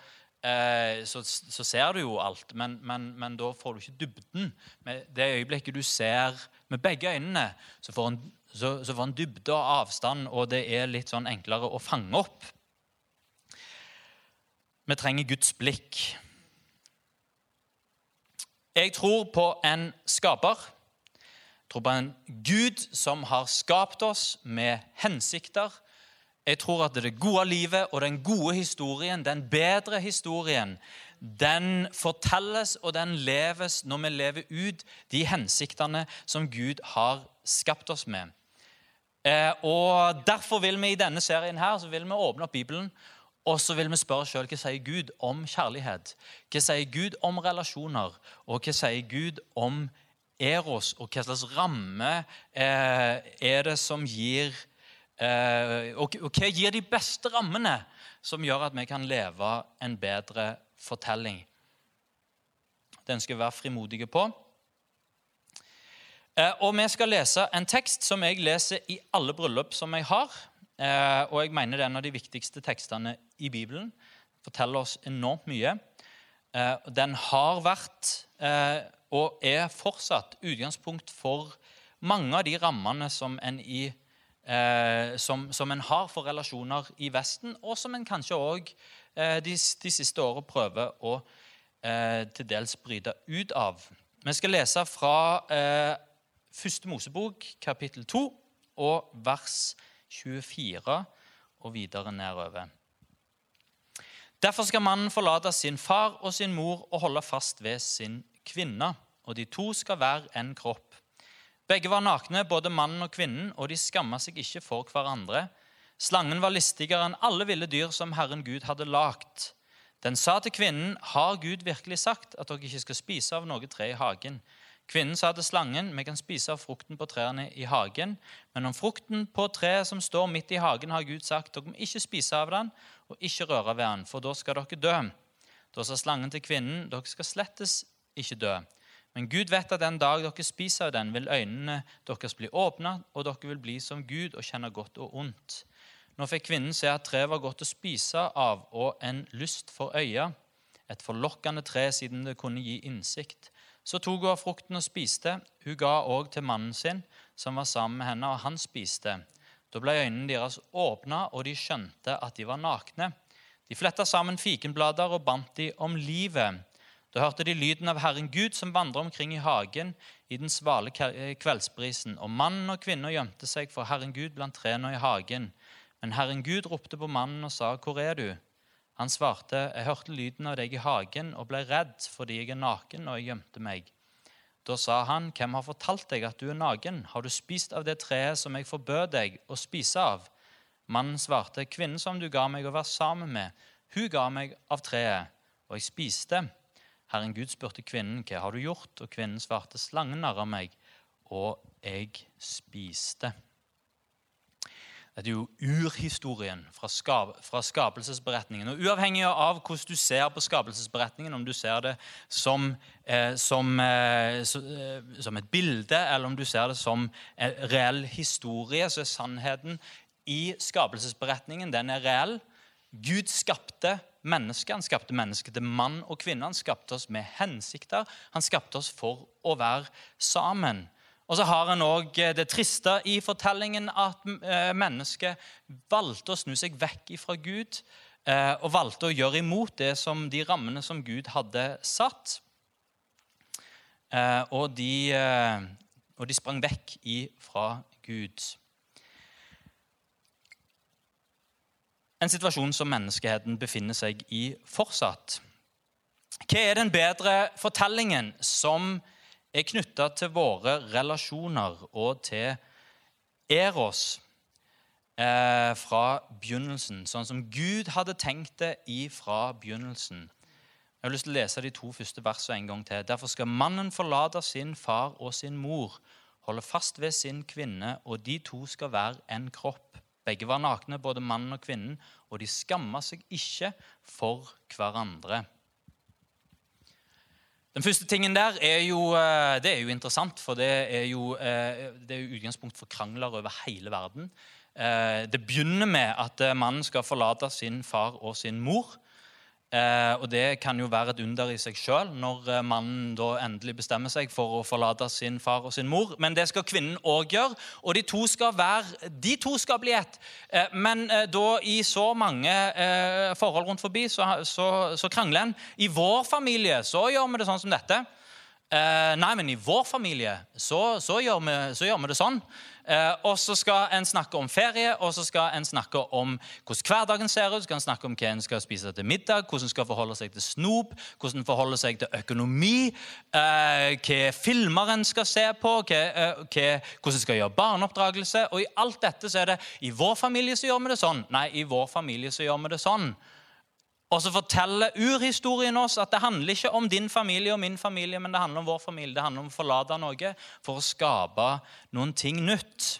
eh, 0.45 1.05
så, 1.07 1.23
så, 1.25 1.65
ser 1.65 1.93
du 1.93 2.01
jo 2.01 2.19
alt, 2.23 2.55
men, 2.55 2.79
men, 2.83 3.11
men, 3.19 3.37
da 3.37 3.51
får 3.57 3.75
du 3.75 3.81
ikke 3.81 3.99
dybden. 4.01 4.53
Med 4.87 5.09
det 5.17 5.33
øyeblikket 5.39 5.75
du 5.75 5.83
ser 5.83 6.37
med 6.69 6.79
begge 6.79 7.13
øynene, 7.13 7.55
så 7.81 7.93
får 7.93 8.09
en, 8.09 8.21
så, 8.55 8.85
så 8.85 8.95
får 8.95 9.05
en 9.05 9.17
dybde 9.19 9.53
og 9.53 9.81
avstand, 9.81 10.29
og 10.29 10.51
det 10.51 10.63
er 10.77 10.91
litt 10.91 11.11
sånn 11.11 11.29
enklere 11.31 11.69
å 11.69 11.81
fange 11.83 12.17
opp. 12.19 12.47
Vi 14.89 14.97
trenger 14.97 15.29
Guds 15.29 15.53
blikk. 15.53 15.99
Jeg 18.79 18.93
tror 18.97 19.27
på 19.35 19.51
en 19.67 19.91
skaper. 20.07 20.61
Jeg 21.69 21.75
tror 21.75 21.83
på 21.85 21.93
en 21.93 22.15
Gud 22.47 22.81
som 22.97 23.27
har 23.29 23.45
skapt 23.53 24.03
oss 24.07 24.39
med 24.45 24.79
hensikter 25.03 25.75
jeg 26.49 26.59
tror 26.63 26.87
at 26.87 26.97
det 26.97 27.19
gode 27.21 27.45
livet 27.45 27.93
og 27.93 28.01
den 28.01 28.23
gode 28.25 28.55
historien, 28.57 29.25
den 29.25 29.43
bedre 29.51 30.01
historien, 30.01 30.79
den 31.21 31.89
fortelles 31.93 32.77
og 32.83 32.95
den 32.97 33.15
leves 33.17 33.85
når 33.85 33.99
vi 34.05 34.09
lever 34.09 34.43
ut 34.51 34.85
de 35.13 35.27
hensiktene 35.27 36.07
som 36.27 36.49
Gud 36.49 36.81
har 36.95 37.27
skapt 37.45 37.91
oss 37.91 38.07
med. 38.07 38.33
Eh, 39.25 39.53
og 39.63 40.23
Derfor 40.27 40.59
vil 40.59 40.81
vi 40.81 40.93
i 40.93 41.01
denne 41.01 41.21
serien 41.21 41.59
her, 41.59 41.79
så 41.79 41.89
vil 41.89 42.05
vi 42.05 42.13
åpne 42.13 42.49
opp 42.49 42.53
Bibelen 42.53 42.91
og 43.49 43.61
så 43.61 43.75
vil 43.75 43.91
vi 43.91 43.97
spørre 43.97 44.27
oss 44.27 44.33
selv 44.35 44.51
hva 44.51 44.59
sier 44.61 44.83
Gud 44.85 45.13
om 45.25 45.45
kjærlighet. 45.49 46.13
Hva 46.53 46.61
sier 46.61 46.89
Gud 46.93 47.17
om 47.25 47.39
relasjoner? 47.41 48.17
Og 48.47 48.65
hva 48.65 48.75
sier 48.77 49.05
Gud 49.09 49.41
om 49.57 49.87
eros? 50.41 50.93
Og 50.99 51.09
hva 51.09 51.25
slags 51.25 51.47
ramme 51.57 52.11
eh, 52.53 53.25
er 53.41 53.63
det 53.71 53.79
som 53.81 54.05
gir 54.05 54.53
Eh, 55.19 55.97
og, 55.99 56.15
hva 56.31 56.47
gir 56.47 56.71
de 56.71 56.83
beste 56.87 57.31
rammene 57.33 57.75
som 58.23 58.45
gjør 58.45 58.69
at 58.69 58.77
vi 58.77 58.85
kan 58.87 59.07
leve 59.09 59.49
en 59.83 59.97
bedre 59.99 60.53
fortelling? 60.79 61.41
Den 63.09 63.19
skal 63.25 63.35
vi 63.35 63.43
være 63.43 63.57
frimodige 63.57 64.07
på. 64.07 64.29
Eh, 66.39 66.53
og 66.63 66.77
vi 66.79 66.87
skal 66.93 67.11
lese 67.11 67.49
en 67.51 67.67
tekst 67.67 68.07
som 68.07 68.23
jeg 68.23 68.39
leser 68.39 68.85
i 68.87 69.01
alle 69.17 69.35
bryllup 69.35 69.75
som 69.75 69.97
jeg 69.99 70.07
har. 70.07 70.31
Eh, 70.79 71.25
og 71.33 71.43
jeg 71.43 71.55
mener 71.57 71.77
det 71.77 71.89
er 71.89 71.91
en 71.91 71.99
av 71.99 72.07
de 72.07 72.15
viktigste 72.15 72.63
tekstene 72.63 73.17
i 73.43 73.51
Bibelen. 73.51 73.91
Forteller 74.47 74.85
oss 74.87 74.99
enormt 75.07 75.51
mye. 75.51 75.75
Den 76.95 77.13
har 77.13 77.59
vært 77.61 78.09
og 79.13 79.43
er 79.45 79.67
fortsatt 79.69 80.39
utgangspunkt 80.41 81.11
for 81.13 81.53
mange 82.01 82.33
av 82.39 82.47
de 82.47 82.55
rammene 82.63 83.11
som 83.13 83.37
en 83.45 83.59
i 83.61 83.91
eh, 84.49 85.17
som, 85.17 85.53
som, 85.53 85.71
en 85.71 85.81
har 85.81 86.09
for 86.09 86.27
relasjoner 86.27 86.89
i 86.99 87.13
Vesten, 87.13 87.57
og 87.63 87.79
som 87.79 87.95
en 87.95 88.07
kanskje 88.09 88.37
òg 88.37 88.73
eh, 89.15 89.39
de, 89.45 89.55
de, 89.55 89.93
siste 89.93 90.23
årene 90.23 90.49
prøver 90.49 90.95
å 91.05 91.19
eh, 91.85 92.25
til 92.35 92.49
dels 92.49 92.77
bryte 92.77 93.15
ut 93.29 93.53
av. 93.53 93.85
Vi 94.25 94.35
skal 94.35 94.57
lese 94.57 94.85
fra 94.89 95.17
eh, 95.53 95.95
Første 96.59 96.89
Mosebok, 96.89 97.45
kapittel 97.63 98.07
2, 98.09 98.25
og 98.83 99.11
vers 99.25 99.77
24 100.09 100.97
og 101.61 101.75
videre 101.75 102.13
nedover. 102.13 102.71
Derfor 104.43 104.63
skal 104.63 104.83
mannen 104.83 105.11
forlate 105.11 105.53
sin 105.53 105.79
far 105.79 106.19
og 106.23 106.35
sin 106.35 106.55
mor 106.55 106.87
og 106.93 107.01
holde 107.01 107.23
fast 107.23 107.63
ved 107.63 107.79
sin 107.79 108.25
kvinne, 108.47 108.95
og 109.25 109.37
de 109.37 109.45
to 109.45 109.73
skal 109.73 110.01
være 110.01 110.39
en 110.39 110.55
kropp. 110.55 110.88
Begge 111.69 111.91
var 111.93 112.01
nakne, 112.01 112.47
både 112.49 112.71
mannen 112.73 113.05
og 113.05 113.11
kvinnen, 113.13 113.51
og 113.61 113.69
de 113.69 113.77
skamma 113.77 114.17
seg 114.23 114.39
ikke 114.41 114.63
for 114.65 114.89
hverandre. 114.89 115.51
Slangen 116.01 116.41
var 116.41 116.55
listigere 116.55 117.05
enn 117.11 117.17
alle 117.27 117.45
ville 117.45 117.69
dyr 117.69 117.91
som 117.93 118.15
Herren 118.17 118.41
Gud 118.47 118.65
hadde 118.65 118.87
lagt. 118.89 119.53
Den 120.01 120.17
sa 120.17 120.39
til 120.39 120.53
kvinnen, 120.53 120.97
'Har 121.03 121.37
Gud 121.37 121.65
virkelig 121.65 121.99
sagt 121.99 122.35
at 122.39 122.49
dere 122.49 122.63
ikke 122.63 122.81
skal 122.81 122.95
spise 122.95 123.37
av 123.37 123.47
noe 123.47 123.67
tre 123.67 123.91
i 123.91 123.99
hagen?' 123.99 124.41
Kvinnen 124.89 125.17
sa 125.17 125.33
til 125.33 125.45
slangen, 125.45 125.93
'Vi 125.97 126.05
kan 126.05 126.17
spise 126.17 126.53
av 126.53 126.59
frukten 126.59 126.97
på 126.97 127.07
trærne 127.07 127.53
i 127.53 127.65
hagen.' 127.65 128.17
'Men 128.55 128.67
om 128.67 128.73
frukten 128.73 129.27
på 129.27 129.49
treet 129.53 129.87
som 129.87 130.01
står 130.01 130.27
midt 130.27 130.51
i 130.51 130.57
hagen, 130.57 130.91
har 130.91 131.03
Gud 131.03 131.21
sagt:" 131.21 131.53
'Dere 131.53 131.65
må 131.67 131.75
ikke 131.75 132.01
spise 132.01 132.37
av 132.37 132.51
den 132.51 132.71
og 133.11 133.17
ikke 133.21 133.45
røre 133.45 133.77
ved 133.77 133.85
den, 133.85 134.07
for 134.07 134.21
da 134.21 134.33
skal 134.33 134.55
dere 134.55 134.81
dø.' 134.81 135.11
Da 135.75 135.83
sa 135.83 135.95
slangen 135.97 136.31
til 136.31 136.41
kvinnen, 136.41 136.89
'Dere 136.89 137.07
skal 137.07 137.25
slettes 137.25 137.85
ikke 138.17 138.41
dø.' 138.41 138.65
Men 139.17 139.29
Gud 139.29 139.51
vet 139.51 139.73
at 139.73 139.81
den 139.83 139.99
dag 139.99 140.23
dere 140.23 140.45
spiser 140.47 140.89
av 140.89 140.95
den, 140.95 141.13
vil 141.15 141.29
øynene 141.29 141.83
deres 142.07 142.37
bli 142.39 142.51
åpna, 142.53 142.99
og 143.15 143.25
dere 143.27 143.51
vil 143.53 143.63
bli 143.63 143.79
som 143.81 144.05
Gud 144.07 144.35
og 144.35 144.45
kjenne 144.45 144.71
godt 144.71 145.01
og 145.03 145.15
ondt. 145.15 145.63
Nå 146.19 146.27
fikk 146.27 146.49
kvinnen 146.49 146.75
se 146.75 146.91
at 146.91 147.05
treet 147.07 147.31
var 147.31 147.43
godt 147.43 147.63
å 147.63 147.69
spise 147.69 148.29
av 148.35 148.67
og 148.75 148.99
en 149.07 149.25
lyst 149.39 149.71
for 149.71 149.95
øya, 149.95 150.33
et 150.91 151.05
forlokkende 151.05 151.63
tre 151.63 151.89
siden 151.93 152.25
det 152.27 152.39
kunne 152.41 152.63
gi 152.65 152.79
innsikt. 152.89 153.51
Så 153.85 154.01
tok 154.03 154.25
hun 154.25 154.33
av 154.33 154.41
frukten 154.41 154.77
og 154.77 154.85
spiste. 154.85 155.39
Hun 155.65 155.77
ga 155.81 155.93
òg 156.05 156.33
til 156.33 156.45
mannen 156.45 156.75
sin, 156.77 157.03
som 157.37 157.57
var 157.57 157.69
sammen 157.69 158.01
med 158.01 158.09
henne, 158.11 158.33
og 158.33 158.43
han 158.43 158.59
spiste. 158.61 159.15
Da 159.73 159.81
ble 159.81 159.95
øynene 160.01 160.29
deres 160.29 160.59
åpna, 160.73 161.29
og 161.33 161.45
de 161.45 161.55
skjønte 161.57 162.17
at 162.17 162.37
de 162.37 162.47
var 162.49 162.61
nakne. 162.61 163.13
De 163.69 163.77
fletta 163.77 164.05
sammen 164.09 164.41
fikenblader 164.41 165.13
og 165.13 165.25
bandt 165.25 165.55
de 165.61 165.71
om 165.85 165.97
livet. 165.97 166.65
Da 167.15 167.23
hørte 167.25 167.45
de 167.45 167.55
lyden 167.57 167.89
av 167.89 168.03
Herren 168.03 168.27
Gud 168.29 168.53
som 168.53 168.75
vandret 168.75 169.07
omkring 169.07 169.33
i 169.33 169.41
hagen 169.41 169.95
i 170.29 170.37
den 170.37 170.51
svale 170.53 170.93
kveldsbrisen. 170.93 172.19
Og 172.21 172.29
mannen 172.29 172.69
og 172.69 172.83
kvinna 172.85 173.09
gjemte 173.09 173.49
seg 173.49 173.73
for 173.73 173.89
Herren 173.89 174.13
Gud 174.13 174.35
blant 174.37 174.59
trærne 174.61 174.93
i 174.93 175.01
hagen. 175.01 175.53
Men 176.03 176.13
Herren 176.13 176.43
Gud 176.45 176.69
ropte 176.69 177.01
på 177.01 177.09
mannen 177.09 177.45
og 177.45 177.53
sa, 177.53 177.77
'Hvor 177.77 177.99
er 177.99 178.15
du?' 178.15 178.37
Han 178.99 179.09
svarte, 179.09 179.73
'Jeg 179.75 179.85
hørte 179.85 180.13
lyden 180.13 180.47
av 180.47 180.57
deg 180.57 180.73
i 180.73 180.77
hagen 180.77 181.35
og 181.35 181.49
ble 181.49 181.65
redd 181.65 181.97
fordi 182.11 182.39
jeg 182.39 182.51
er 182.51 182.61
naken, 182.61 183.09
og 183.09 183.17
jeg 183.17 183.25
gjemte 183.25 183.61
meg.' 183.61 183.93
Da 184.67 184.77
sa 184.77 185.05
han, 185.05 185.33
'Hvem 185.33 185.55
har 185.55 185.63
fortalt 185.63 186.11
deg 186.11 186.25
at 186.25 186.41
du 186.41 186.51
er 186.51 186.55
naken? 186.55 187.05
Har 187.05 187.23
du 187.23 187.29
spist 187.29 187.73
av 187.73 187.85
det 187.85 187.99
treet 187.99 188.39
som 188.39 188.55
jeg 188.55 188.67
forbød 188.67 189.11
deg 189.13 189.39
å 189.49 189.57
spise 189.57 190.01
av?' 190.01 190.29
Mannen 190.89 191.19
svarte, 191.19 191.65
'Kvinnen 191.65 191.99
som 191.99 192.21
du 192.21 192.29
ga 192.29 192.49
meg 192.49 192.67
å 192.67 192.71
være 192.71 192.85
sammen 192.85 193.33
med, 193.33 193.51
hun 193.95 194.09
ga 194.09 194.29
meg 194.29 194.55
av 194.71 194.81
treet, 194.81 195.27
og 195.69 195.77
jeg 195.77 195.83
spiste.' 195.83 196.58
Herren 197.09 197.35
Gud 197.35 197.49
spurte 197.49 197.83
kvinnen, 197.83 198.25
'Hva 198.25 198.41
har 198.41 198.51
du 198.53 198.59
gjort?' 198.59 199.01
Og 199.01 199.11
kvinnen 199.11 199.41
svarte, 199.41 199.79
'Slangen 199.79 200.21
narra 200.21 200.45
meg, 200.45 200.71
og 201.31 201.59
jeg 201.83 202.11
spiste.' 202.39 203.33
Dette 205.19 205.33
er 205.33 205.35
jo 205.35 205.49
urhistorien 205.59 206.61
fra, 206.71 206.87
skap, 206.87 207.33
fra, 207.43 207.59
skapelsesberetningen. 207.59 208.69
Og 208.69 208.79
Uavhengig 208.79 209.25
av 209.27 209.59
hvordan 209.67 209.89
du 209.89 209.97
ser 209.99 210.29
på 210.31 210.41
skapelsesberetningen, 210.41 211.35
om 211.35 211.45
du 211.45 211.51
ser 211.53 211.81
det 211.81 211.97
som, 212.29 212.77
eh, 213.05 213.35
som, 213.35 213.81
eh, 213.81 214.45
som, 214.45 215.37
et 215.37 215.51
bilde, 215.51 215.99
eller 216.15 216.27
om 216.27 216.37
du 216.37 216.45
ser 216.45 216.69
det 216.69 216.77
som 216.77 217.11
en 217.37 217.53
reell 217.73 218.05
historie, 218.05 218.87
så 218.91 219.01
er 219.01 219.11
sannheten 219.11 219.81
i 220.27 220.55
skapelsesberetningen 220.59 221.73
den 221.73 221.91
er 221.91 222.05
reell. 222.05 222.41
Gud 222.93 223.29
skapte 223.29 223.99
mennesket. 224.23 224.75
Han 224.77 224.85
skapte 224.85 225.17
mennesket 225.17 225.55
til 225.57 225.65
mann 225.65 226.01
og 226.07 226.19
kvinne. 226.23 226.49
Han 226.49 226.57
skapte 226.57 226.97
oss 226.97 227.09
med 227.13 227.27
hensikter. 227.39 228.09
Han 228.35 228.45
skapte 228.45 228.81
oss 228.81 228.91
for 228.93 229.27
å 229.45 229.57
være 229.59 229.91
sammen. 230.19 230.87
Og 231.29 231.37
så 231.37 231.45
har 231.45 231.69
en 231.73 231.85
òg 231.85 232.17
eh, 232.23 232.35
det 232.37 232.49
triste 232.49 232.99
i 233.09 233.19
fortellingen 233.21 233.91
at 233.93 234.23
eh, 234.25 234.73
mennesket 234.77 235.37
valgte 235.93 236.33
å 236.33 236.41
snu 236.41 236.55
seg 236.57 236.79
vekk 236.81 237.13
fra 237.21 237.37
Gud 237.37 237.83
eh, 238.25 238.55
og 238.57 238.73
valgte 238.73 239.11
å 239.11 239.13
gjøre 239.13 239.43
imot 239.43 239.77
det 239.81 239.93
som 240.01 240.29
de 240.33 240.41
rammene 240.49 240.83
som 240.85 241.05
Gud 241.05 241.29
hadde 241.35 241.75
satt. 241.85 242.41
Og 244.57 244.71
de, 244.73 245.13
og 246.17 246.25
de 246.31 246.33
sprang 246.33 246.63
vekk 246.65 246.95
fra 247.45 247.83
Gud. 248.07 248.41
En 252.19 252.31
situasjon 252.31 252.73
som 252.75 252.91
menneskeheten 252.91 253.59
befinner 253.59 253.95
seg 253.95 254.25
i 254.35 254.51
fortsatt. 254.67 255.39
Hva 256.47 256.63
er 256.63 256.79
den 256.79 256.91
bedre 256.91 257.49
fortellingen 257.59 258.33
som 258.45 258.97
er 259.55 259.67
knytta 259.67 260.09
til 260.19 260.33
våre 260.35 260.79
relasjoner 260.93 261.79
og 261.93 262.23
til 262.27 262.57
Eros 263.49 264.19
eh, 265.17 265.73
fra 265.79 266.03
begynnelsen, 266.41 267.05
sånn 267.09 267.27
som 267.29 267.45
Gud 267.55 267.93
hadde 267.95 268.19
tenkt 268.19 268.59
det 268.61 268.75
fra 269.15 269.55
begynnelsen. 269.57 270.27
Jeg 270.99 271.07
har 271.07 271.15
lyst 271.15 271.29
til 271.29 271.37
å 271.37 271.39
lese 271.39 271.63
de 271.63 271.71
to 271.75 271.93
første 271.95 272.25
versene 272.27 272.59
en 272.59 272.69
gang 272.73 272.85
til. 272.87 273.07
Derfor 273.07 273.31
skal 273.31 273.47
mannen 273.47 273.93
forlate 273.95 274.43
sin 274.43 274.75
far 274.77 275.15
og 275.23 275.35
sin 275.35 275.57
mor, 275.57 276.01
holde 276.51 276.65
fast 276.67 276.99
ved 277.01 277.15
sin 277.15 277.45
kvinne, 277.47 277.99
og 278.05 278.27
de 278.27 278.41
to 278.43 278.65
skal 278.67 278.93
være 278.93 279.23
en 279.31 279.47
kropp. 279.55 280.01
Begge 280.29 280.49
var 280.49 280.61
nakne, 280.61 281.01
både 281.01 281.25
mannen 281.25 281.57
og 281.57 281.63
kvinnen, 281.65 281.97
og 282.29 282.43
de 282.43 282.49
skamma 282.51 283.01
seg 283.05 283.25
ikke 283.33 283.73
for 284.05 284.53
hverandre. 284.77 285.47
Den 287.79 287.85
første 287.85 288.09
tingen 288.11 288.35
der 288.35 288.57
er 288.65 288.81
jo, 288.83 289.13
eh, 289.15 289.61
det 289.63 289.71
er 289.71 289.83
jo 289.85 289.93
interessant, 289.93 290.41
for 290.43 290.59
det 290.59 290.67
er 290.67 291.05
jo, 291.07 291.37
eh, 291.37 291.93
det 292.09 292.17
er 292.17 292.25
jo 292.25 292.35
utgangspunkt 292.35 292.77
for 292.77 292.91
krangler 292.91 293.31
over 293.39 293.53
hele 293.67 293.93
verden. 293.95 294.33
Eh, 294.75 295.27
det 295.31 295.47
begynner 295.47 295.87
med 295.87 296.15
at 296.19 296.57
mannen 296.57 296.83
skal 296.83 297.07
forlate 297.07 297.51
sin 297.51 297.85
far 297.85 298.19
og 298.19 298.37
sin 298.37 298.59
mor. 298.61 298.97
Eh, 299.69 300.15
og 300.23 300.31
Det 300.31 300.61
kan 300.61 300.79
jo 300.81 300.87
være 300.89 301.11
et 301.11 301.19
under 301.21 301.51
i 301.53 301.59
seg 301.61 301.77
sjøl 301.77 302.09
når 302.17 302.47
eh, 302.49 302.63
mannen 302.65 303.11
da 303.19 303.35
endelig 303.45 303.75
bestemmer 303.83 304.09
seg 304.09 304.31
for 304.33 304.55
å 304.57 304.63
forlate 304.65 305.11
sin 305.13 305.37
far 305.41 305.67
og 305.69 305.75
sin 305.77 305.91
mor. 305.91 306.15
Men 306.17 306.33
det 306.33 306.47
skal 306.49 306.65
kvinnen 306.65 306.97
òg 307.05 307.35
gjøre, 307.37 307.53
og 307.85 307.99
de 307.99 308.03
to 308.09 308.23
skal, 308.27 308.55
være, 308.57 309.11
de 309.13 309.37
to 309.37 309.59
skal 309.61 309.77
bli 309.83 309.93
ett. 309.93 310.17
Eh, 310.49 310.73
men 310.73 311.05
eh, 311.13 311.27
da 311.29 311.59
i 311.61 311.83
så 311.85 312.15
mange 312.17 312.49
eh, 312.49 313.35
forhold 313.37 313.69
rundt 313.69 313.85
forbi 313.85 314.07
så, 314.09 314.39
så, 314.49 314.71
så 314.97 315.13
krangler 315.13 315.51
en. 315.51 315.57
I 315.77 315.93
vår 315.93 316.25
familie 316.25 316.81
så 316.81 317.11
gjør 317.13 317.29
vi 317.29 317.43
det 317.43 317.51
sånn 317.51 317.61
som 317.67 317.77
dette. 317.77 318.07
Eh, 318.69 319.15
nei, 319.17 319.31
men 319.37 319.49
i 319.49 319.55
vår 319.57 319.87
familie 319.89 320.35
så, 320.53 320.99
så, 321.01 321.23
gjør, 321.25 321.39
vi, 321.41 321.53
gjør, 321.89 322.01
vi, 322.03 322.09
det 322.11 322.17
sånn. 322.19 322.41
Eh, 322.89 323.15
og 323.29 323.37
så 323.39 323.55
skal 323.59 323.93
en 323.93 324.07
snakke 324.09 324.39
om 324.39 324.49
ferie, 324.49 324.95
og 324.97 325.13
så 325.15 325.25
skal 325.27 325.53
en 325.57 325.65
snakke 325.65 326.01
om 326.17 326.39
hvordan 326.65 326.89
hverdagen 326.89 327.29
ser 327.29 327.53
ut. 327.57 327.63
skal 327.63 327.77
en 327.77 327.85
snakke 327.85 328.07
om 328.07 328.17
hva 328.17 328.31
en 328.33 328.43
skal 328.43 328.61
spise 328.61 328.93
til 328.93 329.05
middag, 329.05 329.45
hvordan 329.49 329.69
en 329.69 329.69
skal 329.75 329.87
forholde 329.87 330.17
seg 330.17 330.33
til 330.33 330.43
snop, 330.43 330.95
hvordan 331.21 331.43
en 331.43 331.49
forholder 331.49 331.77
seg 331.77 331.99
til 331.99 332.09
økonomi, 332.17 332.95
eh, 333.35 333.99
hva 334.01 334.21
filmer 334.33 334.95
en 334.95 335.05
skal 335.05 335.27
se 335.27 335.47
på, 335.61 335.75
eh, 335.91 336.45
hvordan 336.49 337.15
en 337.15 337.21
skal 337.21 337.37
gjøre 337.37 337.57
barneoppdragelse. 337.57 338.47
Og 338.53 338.63
i 338.63 338.71
alt 338.77 339.03
dette 339.03 339.29
så 339.29 339.39
er 339.41 339.45
det 339.45 339.61
i 339.81 339.91
vår 339.91 340.15
familie 340.15 340.57
så 340.57 340.67
gjør 340.67 340.83
vi 340.83 340.89
det 340.89 340.99
sånn. 340.99 341.27
Nei, 341.31 341.51
i 341.53 341.65
vår 341.65 341.87
familie 341.87 342.31
så 342.31 342.43
gjør 342.43 342.63
vi 342.63 342.69
det 342.69 342.81
sånn. 342.81 343.15
Og 344.09 344.23
så 344.25 344.33
forteller 344.33 344.95
urhistorien 344.97 345.77
oss 345.77 345.99
at 346.01 346.13
det 346.15 346.23
handler 346.23 346.55
ikke 346.55 346.73
om 346.73 346.87
din 346.89 347.11
familie 347.13 347.53
og 347.53 347.61
min 347.61 347.77
familie, 347.79 348.21
men 348.21 348.33
det 348.33 348.41
handler 348.41 348.63
om 348.63 348.71
vår 348.71 348.81
familie. 348.81 349.15
Det 349.15 349.25
handler 349.25 349.45
om 349.45 349.51
å 349.51 349.59
forlate 349.59 349.99
noe 350.01 350.33
for 350.65 350.81
å 350.81 350.85
skape 350.85 351.51
noen 351.97 352.15
ting 352.17 352.41
nytt. 352.47 352.95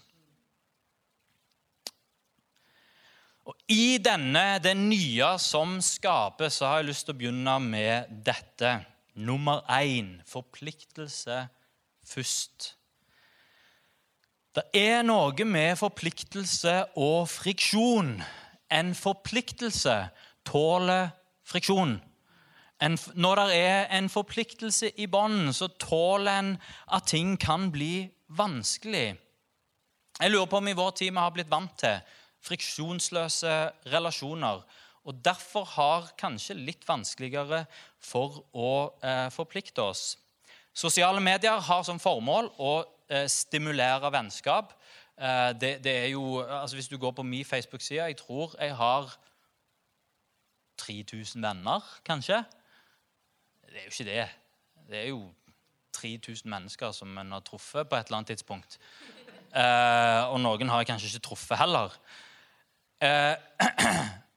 Og 3.49 3.57
I 3.73 3.97
denne, 4.05 4.59
det 4.61 4.75
nye 4.77 5.31
som 5.41 5.79
skapes, 5.81 6.59
så 6.59 6.69
har 6.69 6.83
jeg 6.83 6.91
lyst 6.91 7.07
til 7.09 7.17
å 7.17 7.21
begynne 7.23 7.55
med 7.65 8.11
dette. 8.27 8.75
Nummer 9.19 9.65
én 9.73 10.19
forpliktelse 10.29 11.47
først. 12.07 12.75
Det 14.55 14.67
er 14.77 15.01
noe 15.07 15.49
med 15.49 15.79
forpliktelse 15.81 16.75
og 17.01 17.25
friksjon. 17.33 18.19
En 18.69 18.93
forpliktelse 18.95 19.97
tåler 20.49 21.11
friksjon. 21.49 21.99
En, 22.81 22.99
når 23.19 23.41
det 23.41 23.57
er 23.59 23.89
en 23.99 24.09
forpliktelse 24.13 24.93
i 25.03 25.09
bånd, 25.11 25.51
så 25.55 25.71
tåler 25.83 26.39
en 26.39 26.53
at 26.95 27.09
ting 27.11 27.35
kan 27.41 27.71
bli 27.75 28.09
vanskelig. 28.39 29.17
Jeg 30.19 30.31
lurer 30.31 30.51
på 30.51 30.61
om 30.61 30.69
i 30.69 30.77
vår 30.79 30.95
tid 30.99 31.13
vi 31.13 31.23
har 31.23 31.35
blitt 31.35 31.51
vant 31.51 31.75
til 31.79 31.99
friksjonsløse 32.47 33.55
relasjoner. 33.93 34.63
Og 35.09 35.21
derfor 35.25 35.65
har 35.77 36.11
kanskje 36.21 36.59
litt 36.59 36.85
vanskeligere 36.87 37.65
for 38.03 38.43
å 38.53 38.73
eh, 39.03 39.29
forplikte 39.33 39.83
oss. 39.83 40.19
Sosiale 40.75 41.23
medier 41.23 41.59
har 41.65 41.85
som 41.87 41.99
formål 42.03 42.51
å 42.61 42.73
eh, 43.09 43.25
stimulere 43.31 44.11
vennskap. 44.15 44.75
Eh, 45.17 45.51
det, 45.59 45.73
det, 45.87 45.97
jo, 46.13 46.43
altså 46.43 46.77
Hvis 46.77 46.91
du 46.93 46.99
går 46.99 47.15
på 47.17 47.25
min 47.27 47.47
Facebook-side 47.47 48.05
Jeg 48.11 48.19
tror 48.21 48.55
jeg 48.61 48.77
har 48.79 49.17
3000 50.79 51.43
venner, 51.43 51.85
kanskje. 52.07 52.43
Det 53.69 53.81
er 53.81 53.85
jo 53.89 53.93
ikke 53.93 54.11
det. 54.11 54.29
Det 54.89 54.99
er 55.03 55.09
jo 55.11 55.23
3000 55.93 56.51
mennesker 56.51 56.93
som 56.93 57.19
en 57.19 57.33
har 57.33 57.43
truffet 57.45 57.89
på 57.89 57.97
et 57.97 58.07
eller 58.07 58.21
annet 58.21 58.33
tidspunkt. 58.33 58.79
Eh, 59.49 60.23
og 60.33 60.41
noen 60.41 60.69
har 60.71 60.83
jeg 60.83 60.91
kanskje 60.93 61.11
ikke 61.13 61.27
truffet 61.31 61.61
heller. 61.61 61.95
Eh, 63.01 63.35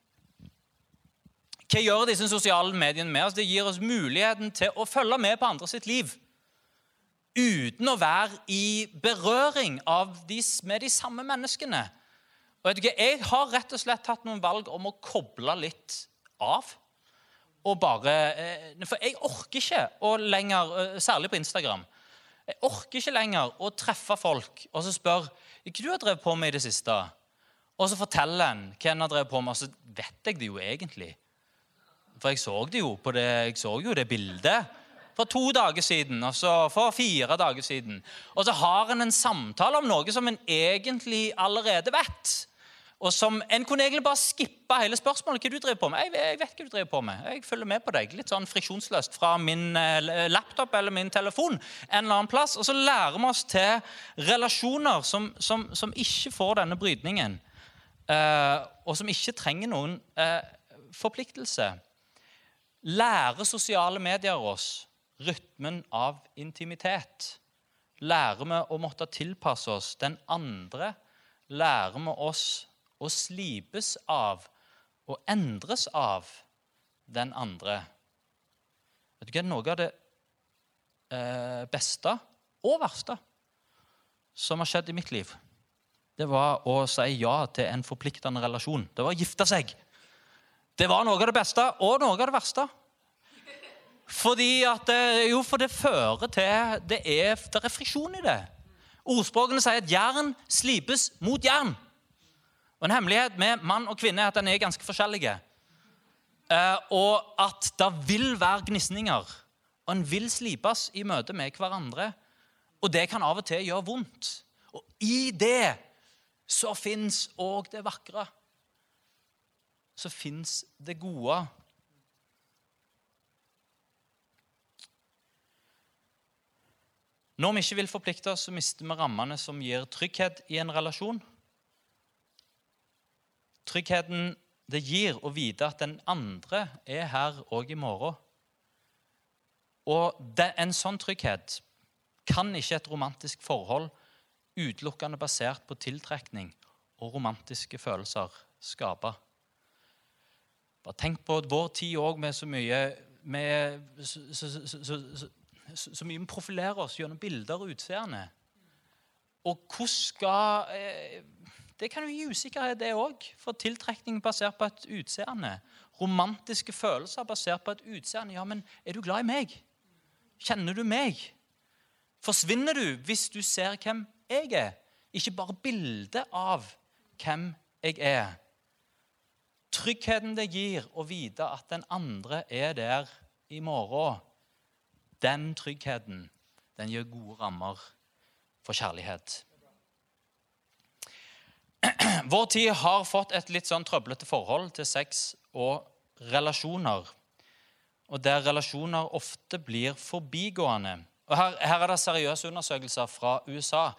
Hva 1.72 1.80
gjør 1.80 2.10
disse 2.10 2.28
sosiale 2.28 2.76
mediene 2.76 3.12
med 3.12 3.30
oss? 3.30 3.36
Det 3.38 3.48
gir 3.48 3.64
oss 3.68 3.80
muligheten 3.80 4.52
til 4.52 4.76
å 4.76 4.84
følge 4.88 5.18
med 5.22 5.38
på 5.40 5.48
andre 5.48 5.70
sitt 5.72 5.88
liv. 5.88 6.12
Uten 7.32 7.88
å 7.88 7.96
være 7.96 8.42
i 8.52 8.90
berøring 9.04 9.80
de, 10.28 10.42
med 10.68 10.84
de 10.84 10.90
samme 10.92 11.24
menneskene. 11.24 11.86
Og 12.62 12.84
Jeg 12.84 13.22
har 13.24 13.54
rett 13.54 13.72
og 13.74 13.80
slett 13.80 14.04
tatt 14.04 14.26
noen 14.28 14.44
valg 14.44 14.68
om 14.70 14.90
å 14.90 14.98
koble 15.00 15.56
litt 15.64 15.96
av. 16.42 16.76
Og 17.64 17.78
bare, 17.80 18.14
eh, 18.34 18.86
For 18.86 18.98
jeg 19.02 19.16
orker 19.22 19.60
ikke 19.60 19.90
å 20.02 20.18
lenger, 20.18 20.96
eh, 20.96 21.00
særlig 21.00 21.30
på 21.30 21.38
Instagram 21.38 21.86
Jeg 22.48 22.58
orker 22.64 22.98
ikke 22.98 23.14
lenger 23.14 23.52
å 23.62 23.70
treffe 23.70 24.18
folk 24.18 24.66
og 24.74 24.84
så 24.84 24.92
spørre 24.92 25.30
hva 25.64 25.72
du 25.78 25.90
har 25.92 26.00
drevet 26.00 26.24
på 26.24 26.36
med 26.36 26.48
i 26.48 26.58
det 26.58 26.64
siste. 26.64 27.12
Og 27.78 27.88
så 27.88 27.96
forteller 27.96 28.52
en 28.52 28.76
hva 28.82 28.92
en 28.92 29.02
har 29.02 29.08
drevet 29.08 29.30
på 29.30 29.42
med, 29.42 29.52
og 29.52 29.58
så 29.58 29.70
vet 29.96 30.26
jeg 30.26 30.40
det 30.40 30.48
jo 30.48 30.58
egentlig. 30.58 31.16
For 32.20 32.30
jeg 32.30 32.40
så 32.40 32.70
det 32.70 32.82
jo 32.82 32.96
på 32.98 33.14
det, 33.14 33.28
jeg 33.46 33.58
så 33.62 33.76
jo 33.82 33.94
det 33.94 34.08
bildet 34.10 34.66
for 35.16 35.26
to 35.30 35.52
dager 35.52 35.82
siden, 35.82 36.24
og 36.24 36.36
så 36.36 36.70
for 36.72 36.94
fire 36.96 37.38
dager 37.38 37.62
siden. 37.62 38.02
Og 38.36 38.46
så 38.46 38.56
har 38.58 38.92
en 38.92 39.02
en 39.02 39.12
samtale 39.12 39.78
om 39.78 39.88
noe 39.88 40.12
som 40.12 40.28
en 40.28 40.40
egentlig 40.48 41.32
allerede 41.38 41.94
vet. 41.94 42.48
Og 43.02 43.14
som 43.14 43.42
En 43.50 43.66
kunne 43.66 43.84
egentlig 43.84 44.04
bare 44.06 44.20
skippe 44.20 44.78
hele 44.78 44.98
spørsmålet. 44.98 45.42
hva 45.42 45.50
du 45.50 45.60
driver 45.60 45.80
på 45.80 45.90
med. 45.90 46.00
Jeg, 46.00 46.14
jeg, 46.14 46.40
vet 46.40 46.58
hva 46.58 46.66
du 46.66 46.70
driver 46.70 46.90
på 46.92 47.02
med. 47.02 47.24
Jeg 47.26 47.44
følger 47.44 47.66
med 47.66 47.80
på 47.82 47.92
deg. 47.96 48.14
Litt 48.14 48.30
sånn 48.30 48.46
friksjonsløst 48.46 49.18
fra 49.18 49.38
min 49.42 49.76
eh, 49.76 50.30
laptop 50.30 50.74
eller 50.78 50.94
min 50.94 51.10
telefon. 51.10 51.58
en 51.90 52.04
eller 52.06 52.16
annen 52.16 52.30
plass. 52.30 52.58
Og 52.58 52.66
så 52.66 52.74
lærer 52.78 53.18
vi 53.18 53.26
oss 53.26 53.44
til 53.44 53.82
relasjoner 54.30 55.02
som, 55.02 55.34
som, 55.40 55.70
som 55.74 55.94
ikke 55.96 56.32
får 56.32 56.62
denne 56.62 56.78
brytningen. 56.78 57.40
Uh, 58.12 58.66
og 58.86 58.98
som 58.98 59.10
ikke 59.10 59.34
trenger 59.38 59.70
noen 59.72 59.98
uh, 60.20 60.42
forpliktelse. 60.94 61.72
Lærer 62.82 63.46
sosiale 63.46 64.02
medier 64.02 64.36
oss 64.36 64.88
rytmen 65.26 65.84
av 65.94 66.20
intimitet? 66.36 67.38
Lærer 68.02 68.46
vi 68.46 68.60
å 68.74 68.80
måtte 68.82 69.08
tilpasse 69.10 69.72
oss 69.72 69.96
den 70.02 70.18
andre? 70.28 70.94
Lærer 71.54 72.02
vi 72.02 72.14
oss 72.18 72.46
å 73.02 73.10
slipes 73.10 73.96
av 74.10 74.46
og 75.10 75.20
endres 75.30 75.88
av 75.98 76.30
den 77.10 77.34
andre? 77.34 77.82
Vet 79.20 79.32
du 79.32 79.38
hva, 79.38 79.46
Noe 79.50 79.74
av 79.74 79.80
det 79.82 79.90
eh, 81.14 81.64
beste 81.72 82.14
og 82.66 82.80
verste 82.82 83.18
som 84.38 84.62
har 84.62 84.70
skjedd 84.70 84.90
i 84.90 84.96
mitt 84.96 85.12
liv, 85.14 85.32
det 86.18 86.28
var 86.30 86.68
å 86.70 86.84
si 86.90 87.18
ja 87.20 87.46
til 87.54 87.68
en 87.68 87.84
forpliktende 87.86 88.42
relasjon. 88.44 88.86
Det 88.94 89.04
var 89.04 89.16
å 89.16 89.18
gifte 89.18 89.48
seg. 89.50 89.74
Det 90.78 90.88
var 90.90 91.06
noe 91.06 91.18
av 91.18 91.28
det 91.30 91.36
beste 91.36 91.66
og 91.84 92.00
noe 92.02 92.14
av 92.14 92.22
det 92.22 92.36
verste. 92.36 92.68
Fordi 94.12 94.64
at, 94.68 94.90
jo, 95.30 95.40
for 95.48 95.62
det 95.62 95.72
fører 95.72 96.28
til 96.28 96.82
det 96.90 97.00
er, 97.08 97.40
det 97.40 97.62
er 97.64 97.72
friksjon 97.72 98.18
i 98.20 98.26
det. 98.26 98.40
Ordspråkene 99.08 99.62
sier 99.64 99.82
at 99.82 99.90
jern 99.90 100.34
slipes 100.52 101.10
mot 101.24 101.42
jern. 101.42 101.72
Og 102.82 102.90
En 102.90 102.96
hemmelighet 102.96 103.38
med 103.38 103.62
mann 103.62 103.86
og 103.88 103.98
kvinne 104.02 104.24
er 104.24 104.32
at 104.32 104.38
den 104.40 104.48
er 104.50 104.58
ganske 104.58 104.84
forskjellige. 104.84 105.36
Eh, 106.50 106.78
og 106.90 107.22
at 107.40 107.70
det 107.78 107.92
vil 108.08 108.40
være 108.40 108.66
gnisninger. 108.72 109.30
Og 109.86 109.94
en 109.94 110.02
vil 110.12 110.26
slipes 110.34 110.90
i 110.98 111.04
møte 111.06 111.34
med 111.34 111.54
hverandre. 111.62 112.12
Og 112.82 112.90
det 112.90 113.06
kan 113.10 113.22
av 113.22 113.38
og 113.38 113.46
til 113.46 113.62
gjøre 113.68 113.86
vondt. 113.86 114.32
Og 114.74 114.82
i 115.00 115.30
det 115.30 115.78
så 116.50 116.74
fins 116.74 117.28
òg 117.38 117.70
det 117.72 117.84
vakre. 117.86 118.26
Så 119.96 120.10
fins 120.10 120.64
det 120.82 120.98
gode. 121.00 121.38
Når 127.38 127.54
vi 127.54 127.62
ikke 127.62 127.78
vil 127.80 127.90
forplikte 127.90 128.34
oss, 128.34 128.48
så 128.50 128.54
mister 128.54 128.86
vi 128.86 128.98
rammene 128.98 129.38
som 129.38 129.62
gir 129.62 129.86
trygghet 129.86 130.42
i 130.50 130.58
en 130.62 130.74
relasjon. 130.74 131.22
Tryggheten 133.72 134.34
det 134.72 134.82
gir 134.84 135.20
å 135.24 135.32
vite 135.36 135.68
at 135.68 135.82
den 135.84 135.98
andre 136.10 136.66
er 136.86 137.08
her 137.12 137.40
òg 137.56 137.72
i 137.72 137.80
morgen. 137.80 138.16
Og 139.90 140.40
en 140.46 140.74
sånn 140.76 141.00
trygghet 141.02 141.60
kan 142.30 142.52
ikke 142.56 142.78
et 142.78 142.90
romantisk 142.92 143.42
forhold 143.44 143.90
utelukkende 144.60 145.18
basert 145.20 145.64
på 145.68 145.78
tiltrekning 145.80 146.52
og 147.02 147.16
romantiske 147.16 147.80
følelser 147.82 148.32
skape. 148.62 149.14
Bare 150.82 150.98
tenk 150.98 151.22
på 151.26 151.40
vår 151.50 151.72
tid 151.78 151.98
òg 152.02 152.20
med 152.22 152.36
så 152.36 152.48
mye 152.50 152.82
med, 153.22 153.82
så, 154.06 154.22
så, 154.34 154.50
så, 154.84 155.00
så 155.74 156.06
mye 156.06 156.22
vi 156.22 156.30
profilerer 156.30 156.80
oss 156.86 156.98
gjennom 157.00 157.20
bilder 157.22 157.62
og 157.62 157.74
utseende. 157.74 158.24
Og 159.46 159.62
hvordan 159.70 159.94
skal 159.94 160.72
eh, 160.78 161.22
Det 161.82 161.90
kan 161.90 162.06
jo 162.06 162.14
gi 162.14 162.30
usikkerhet, 162.30 162.78
det 162.80 162.94
òg. 162.94 163.26
For 163.42 163.58
tiltrekning 163.58 164.22
basert 164.22 164.60
på 164.60 164.68
et 164.70 164.86
utseende. 165.00 165.56
Romantiske 166.02 166.74
følelser 166.74 167.26
basert 167.26 167.64
på 167.66 167.74
et 167.74 167.82
utseende. 167.98 168.36
Ja, 168.38 168.44
men 168.46 168.64
er 168.86 168.94
du 168.94 169.02
glad 169.02 169.24
i 169.24 169.30
meg? 169.32 169.56
Kjenner 170.42 170.78
du 170.78 170.84
meg? 170.86 171.18
Forsvinner 172.22 172.78
du 172.78 173.02
hvis 173.06 173.30
du 173.34 173.42
ser 173.42 173.80
hvem 173.82 174.06
jeg 174.30 174.54
er? 174.54 174.72
Ikke 175.14 175.34
bare 175.34 175.58
bildet 175.58 176.30
av 176.32 176.70
hvem 177.24 177.50
jeg 177.84 177.98
er. 177.98 178.38
Tryggheten 179.74 180.36
det 180.38 180.52
gir 180.54 180.86
å 180.94 181.06
vite 181.08 181.48
at 181.48 181.66
den 181.72 181.84
andre 181.90 182.44
er 182.52 182.76
der 182.78 183.10
i 183.50 183.60
morgen 183.64 184.22
den 185.22 185.52
tryggheten 185.56 186.28
den 186.78 186.90
gir 186.90 187.06
gode 187.10 187.38
rammer 187.42 187.80
for 188.66 188.78
kjærlighet. 188.78 189.42
Vår 192.34 192.46
tid 192.54 192.72
har 192.84 193.06
fått 193.10 193.34
et 193.36 193.50
litt 193.50 193.70
sånn 193.70 193.86
trøblete 193.88 194.28
forhold 194.30 194.74
til 194.78 194.86
sex 194.86 195.32
og 195.54 195.88
relasjoner. 196.32 197.08
Og 198.12 198.22
der 198.22 198.44
relasjoner 198.46 199.16
ofte 199.16 199.60
blir 199.60 199.96
forbigående. 199.98 201.00
Og 201.32 201.38
her, 201.40 201.54
her 201.64 201.84
er 201.86 201.94
det 201.94 202.00
seriøse 202.02 202.50
undersøkelser 202.50 203.08
fra 203.08 203.38
USA. 203.48 203.92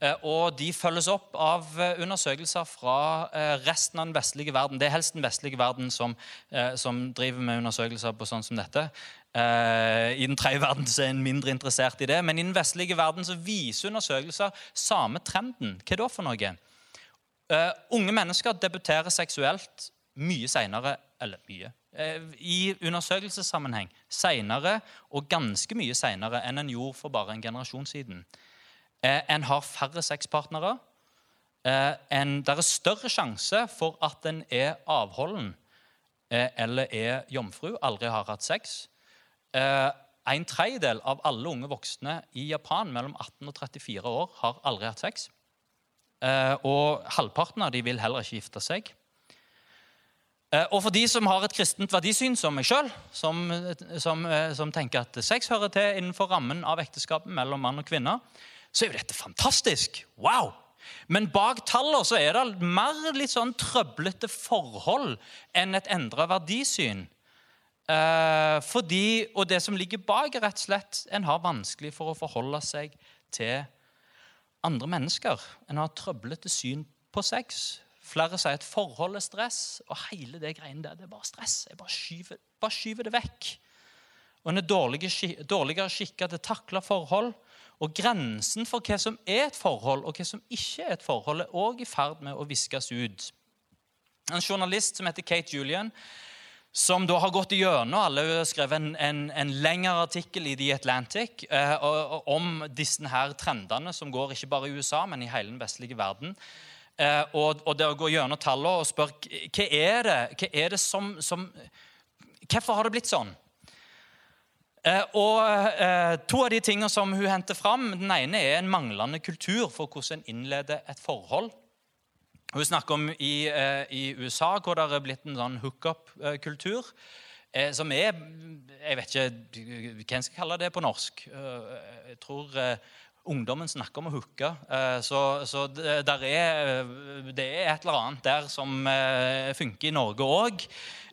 Eh, 0.00 0.24
og 0.26 0.56
de 0.58 0.72
følges 0.72 1.06
opp 1.12 1.36
av 1.38 1.66
eh, 1.78 2.00
undersøkelser 2.02 2.64
fra 2.66 2.96
eh, 3.36 3.52
resten 3.66 4.00
av 4.00 4.08
den 4.08 4.16
vestlige 4.16 4.54
verden. 4.56 4.80
Det 4.80 4.88
er 4.88 4.96
helst 4.96 5.14
den 5.14 5.22
vestlige 5.22 5.60
verden 5.60 5.92
som, 5.94 6.16
som 6.80 7.02
driver 7.14 7.44
med 7.44 7.60
undersøkelser 7.60 8.16
på 8.16 8.26
sånn 8.28 8.44
som 8.46 8.58
dette. 8.58 8.88
I 9.30 10.26
den 10.26 10.34
tredje 10.34 10.58
verden 10.58 10.88
er 10.88 11.12
en 11.12 11.22
mindre 11.22 11.52
interessert 11.54 12.00
i 12.02 12.08
det. 12.10 12.18
Men 12.26 12.40
i 12.40 12.42
den 12.42 12.56
vestlige 12.56 12.96
verden 12.98 13.26
så 13.26 13.36
viser 13.38 13.92
undersøkelser 13.92 14.50
samme 14.74 15.22
trenden. 15.22 15.76
Hva 15.86 16.00
da 16.00 16.08
for 16.10 16.26
noe? 16.26 16.54
Unge 17.90 18.12
mennesker 18.14 18.54
debuterer 18.62 19.10
seksuelt 19.10 19.90
mye 20.20 20.48
seinere 20.48 20.96
Eller 21.20 21.40
mye 21.48 21.72
i 22.38 22.74
undersøkelsessammenheng 22.86 23.88
seinere 24.08 24.76
og 25.10 25.26
ganske 25.28 25.74
mye 25.74 25.94
seinere 25.98 26.38
enn 26.46 26.62
en 26.62 26.70
gjorde 26.70 26.98
for 27.00 27.10
bare 27.10 27.34
en 27.34 27.42
generasjon 27.42 27.86
siden. 27.86 28.20
Uh, 29.02 29.20
en 29.26 29.42
har 29.48 29.64
færre 29.66 30.02
sexpartnere. 30.02 30.76
En, 31.64 32.38
det 32.40 32.54
er 32.54 32.62
større 32.64 33.10
sjanse 33.12 33.66
for 33.68 33.98
at 34.00 34.24
en 34.24 34.44
er 34.48 34.78
avholden 34.88 35.50
eller 36.30 36.86
er 36.94 37.26
jomfru, 37.28 37.74
aldri 37.82 38.08
har 38.08 38.24
hatt 38.24 38.46
sex. 38.46 38.88
En 39.52 40.46
tredjedel 40.48 41.02
av 41.04 41.20
alle 41.28 41.50
unge 41.50 41.68
voksne 41.68 42.14
i 42.32 42.46
Japan 42.48 42.94
mellom 42.94 43.12
18 43.18 43.50
og 43.50 43.58
34 43.58 44.08
år 44.08 44.32
har 44.38 44.62
aldri 44.70 44.88
hatt 44.88 45.04
sex. 45.04 45.26
Og 46.20 47.04
halvparten 47.16 47.64
av 47.64 47.70
de 47.72 47.80
vil 47.84 48.00
heller 48.00 48.20
ikke 48.20 48.36
gifte 48.36 48.60
seg. 48.60 48.90
Og 50.74 50.82
for 50.82 50.92
de 50.92 51.04
som 51.08 51.24
har 51.30 51.46
et 51.46 51.54
kristent 51.54 51.92
verdisyn 51.94 52.34
som 52.36 52.52
meg 52.58 52.66
sjøl, 52.68 52.90
som, 53.14 53.44
som, 54.02 54.26
som, 54.58 54.72
tenker 54.74 55.06
at 55.06 55.20
sex 55.24 55.48
hører 55.48 55.70
til 55.72 56.00
innenfor 56.00 56.28
rammen 56.28 56.64
av 56.66 56.82
ekteskapet 56.82 57.30
mellom 57.32 57.62
mann 57.64 57.80
og 57.80 57.86
kvinne, 57.88 58.18
så 58.68 58.84
er 58.84 58.90
jo 58.90 58.98
dette 58.98 59.16
fantastisk. 59.16 60.02
Wow! 60.20 60.52
Men 61.10 61.28
bak 61.32 61.64
tallene 61.68 62.06
så 62.06 62.18
er 62.18 62.36
det 62.36 62.66
mer 62.66 63.14
litt 63.16 63.32
sånn 63.32 63.54
trøblete 63.58 64.30
forhold 64.30 65.16
enn 65.56 65.76
et 65.78 65.90
endra 65.92 66.28
verdisyn. 66.30 67.06
Eh, 67.90 68.58
fordi, 68.62 69.26
og 69.34 69.48
det 69.50 69.60
som 69.64 69.76
ligger 69.78 70.02
bak, 70.06 70.34
er 70.34 70.44
rett 70.44 70.60
og 70.60 70.66
slett 70.68 71.04
en 71.10 71.26
har 71.26 71.42
vanskelig 71.42 71.92
for 71.96 72.12
å 72.12 72.18
forholde 72.18 72.60
seg 72.64 72.94
til 73.34 73.64
andre 74.66 74.88
mennesker. 74.90 75.40
En 75.70 75.80
har 75.80 75.92
trøblete 75.96 76.50
syn 76.52 76.84
på 77.12 77.22
sex. 77.24 77.80
Flere 78.00 78.38
sier 78.40 78.58
at 78.58 78.66
forhold 78.66 79.18
er 79.18 79.24
stress, 79.24 79.80
og 79.88 79.98
hele 80.10 80.40
det 80.42 80.56
greiene 80.58 80.82
der 80.84 80.96
det 80.98 81.06
er 81.06 81.12
bare 81.12 81.28
stress. 81.28 81.66
Jeg 81.70 81.78
bare 81.78 81.92
skyver, 81.94 82.40
bare 82.60 82.74
skyver 82.74 83.06
det 83.06 83.14
vekk. 83.14 83.50
Og 84.44 84.52
en 84.52 84.62
er 84.62 84.66
dårligere 85.44 85.92
skikka 85.92 86.28
til 86.28 86.40
å 86.40 86.44
takle 86.44 86.82
forhold. 86.84 87.32
Og 87.80 87.92
grensen 87.96 88.66
for 88.68 88.84
hva 88.84 88.98
som 89.00 89.16
er 89.24 89.46
et 89.46 89.56
forhold, 89.56 90.04
og 90.04 90.16
hva 90.16 90.24
som 90.28 90.42
ikke 90.52 90.84
er 90.84 90.96
et 90.96 91.04
forhold, 91.04 91.44
er 91.44 91.54
òg 91.56 91.80
i 91.80 91.88
ferd 91.88 92.24
med 92.24 92.36
å 92.36 92.44
viskes 92.48 92.90
ut. 92.92 93.30
En 94.30 94.44
journalist 94.44 95.00
som 95.00 95.08
heter 95.08 95.24
Kate 95.26 95.56
Julian, 95.56 95.88
som 96.72 97.06
da 97.06 97.18
har 97.18 97.32
gått 97.34 97.52
gjennom 97.56 97.98
alle 97.98 98.22
har 98.28 98.44
skrevet 98.46 98.78
en, 98.78 98.92
en, 98.96 99.22
en 99.34 99.52
lengre 99.62 99.96
artikkel 100.04 100.46
i 100.46 100.56
The 100.56 100.72
Atlantic 100.76 101.44
eh, 101.50 101.74
om 102.30 102.62
disse 102.70 103.10
her 103.10 103.34
trendene 103.38 103.92
som 103.96 104.12
går 104.14 104.36
ikke 104.36 104.50
bare 104.52 104.70
i 104.70 104.76
USA, 104.78 105.02
men 105.10 105.24
i 105.24 105.30
hele 105.30 105.50
den 105.50 105.58
vestlige 105.58 105.98
verden. 105.98 106.36
Eh, 107.00 107.22
og, 107.34 107.62
og, 107.64 107.74
det 107.78 107.88
å 107.90 107.98
gå 107.98 108.12
gjennom 108.12 108.38
tallene 108.38 108.82
og 108.82 108.88
spørre 108.88 109.16
hva 109.50 109.66
er 109.66 110.06
det, 110.06 110.18
hva 110.38 110.50
er 110.52 110.74
det 110.76 110.82
som, 110.82 111.16
som 111.22 111.48
Hvorfor 112.50 112.74
har 112.74 112.86
det 112.86 112.90
blitt 112.96 113.06
sånn? 113.06 113.28
Eh, 114.82 115.02
og 115.14 115.38
eh, 115.44 116.16
To 116.30 116.40
av 116.46 116.50
de 116.50 116.58
tingene 116.64 116.88
som 116.90 117.12
hun 117.14 117.28
henter 117.28 117.54
fram, 117.54 117.90
den 117.94 118.10
ene 118.10 118.40
er 118.40 118.56
en 118.58 118.70
manglende 118.70 119.20
kultur 119.22 119.68
for 119.70 119.86
hvordan 119.86 120.18
en 120.18 120.32
innleder 120.32 120.80
et 120.88 121.02
forhold. 121.02 121.52
Hun 122.50 122.64
snakker 122.66 122.96
om 122.96 123.10
i, 123.14 123.46
eh, 123.46 123.84
i, 123.94 124.14
USA, 124.18 124.56
hvor 124.58 124.74
det 124.74 124.88
er 124.90 125.02
blitt 125.04 125.26
en 125.26 125.38
sånn 125.38 125.60
hookup-kultur. 125.62 126.88
Eh, 127.54 127.70
som 127.74 127.90
er 127.92 128.14
Jeg 128.80 128.96
vet 128.96 129.14
ikke 129.14 130.04
hvem 130.08 130.22
skal 130.22 130.34
kalle 130.34 130.56
det 130.58 130.72
på 130.72 130.82
norsk. 130.82 131.28
Eh, 131.28 132.08
jeg 132.08 132.18
tror 132.18 132.50
ungdommen 133.30 133.68
snakker 133.68 134.00
om 134.00 134.08
å 134.08 134.14
hooke. 134.16 134.48
Så, 135.04 135.44
så 135.46 135.66
er, 135.68 136.00
det, 136.02 136.16
er, 136.24 137.68
et 137.68 137.84
eller 137.84 137.98
annet 137.98 138.24
der 138.24 138.48
som 138.48 138.88
funker 139.54 139.88
i 139.88 139.92
Norge 139.92 140.24
òg. 140.24 140.64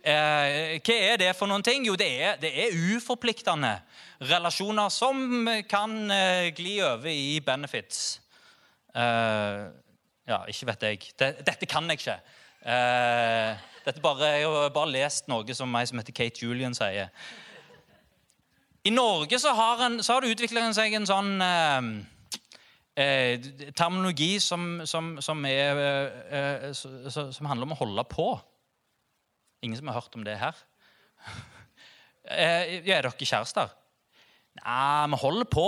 hva 0.02 0.95
er 0.95 1.17
det 1.19 1.36
for 1.36 1.52
noen 1.52 1.62
ting? 1.62 1.86
Jo, 1.86 1.97
det 2.00 2.08
er, 2.08 2.39
det 2.39 2.54
er 2.56 2.95
uforpliktende 2.95 3.76
relasjoner 4.23 4.89
som 4.89 5.52
kan 5.67 6.08
gli 6.56 6.80
over 6.82 7.12
i 7.12 7.41
benefits. 7.43 8.21
Ja, 10.27 10.41
ikke 10.51 10.67
vet 10.67 10.83
jeg. 10.83 11.05
Dette 11.47 11.67
kan 11.69 11.87
jeg 11.87 12.01
ikke. 12.01 12.17
Uh, 12.67 13.55
dette 13.85 14.03
bare, 14.03 14.33
jeg 14.35 14.49
har 14.51 14.73
bare 14.75 14.91
lest 14.91 15.29
noe 15.31 15.55
som 15.55 15.71
meg 15.71 15.87
som 15.87 16.01
heter 16.01 16.15
Kate 16.15 16.43
Julian 16.43 16.75
sier. 16.75 17.13
I 18.83 18.91
Norge 18.91 19.39
så 19.39 19.53
har, 19.55 19.83
en, 19.85 20.01
så 20.03 20.15
har 20.15 20.23
det 20.23 20.33
utviklet 20.35 20.75
seg 20.75 20.93
en 20.95 21.07
sånn 21.07 21.41
eh, 21.43 21.87
eh, 23.03 23.47
terminologi 23.75 24.37
som, 24.43 24.81
som, 24.87 25.17
som, 25.23 25.43
er, 25.47 26.71
som, 26.75 27.49
handler 27.49 27.67
om 27.67 27.75
å 27.75 27.79
holde 27.81 28.05
på. 28.11 28.29
Ingen 29.63 29.79
som 29.79 29.91
har 29.91 29.99
hørt 29.99 30.15
om 30.15 30.23
det 30.27 30.37
her? 30.39 30.55
er 32.31 32.79
dere 32.87 33.11
kjærester? 33.11 33.75
Nei, 34.61 35.11
vi 35.11 35.21
holder 35.23 35.51
på. 35.51 35.67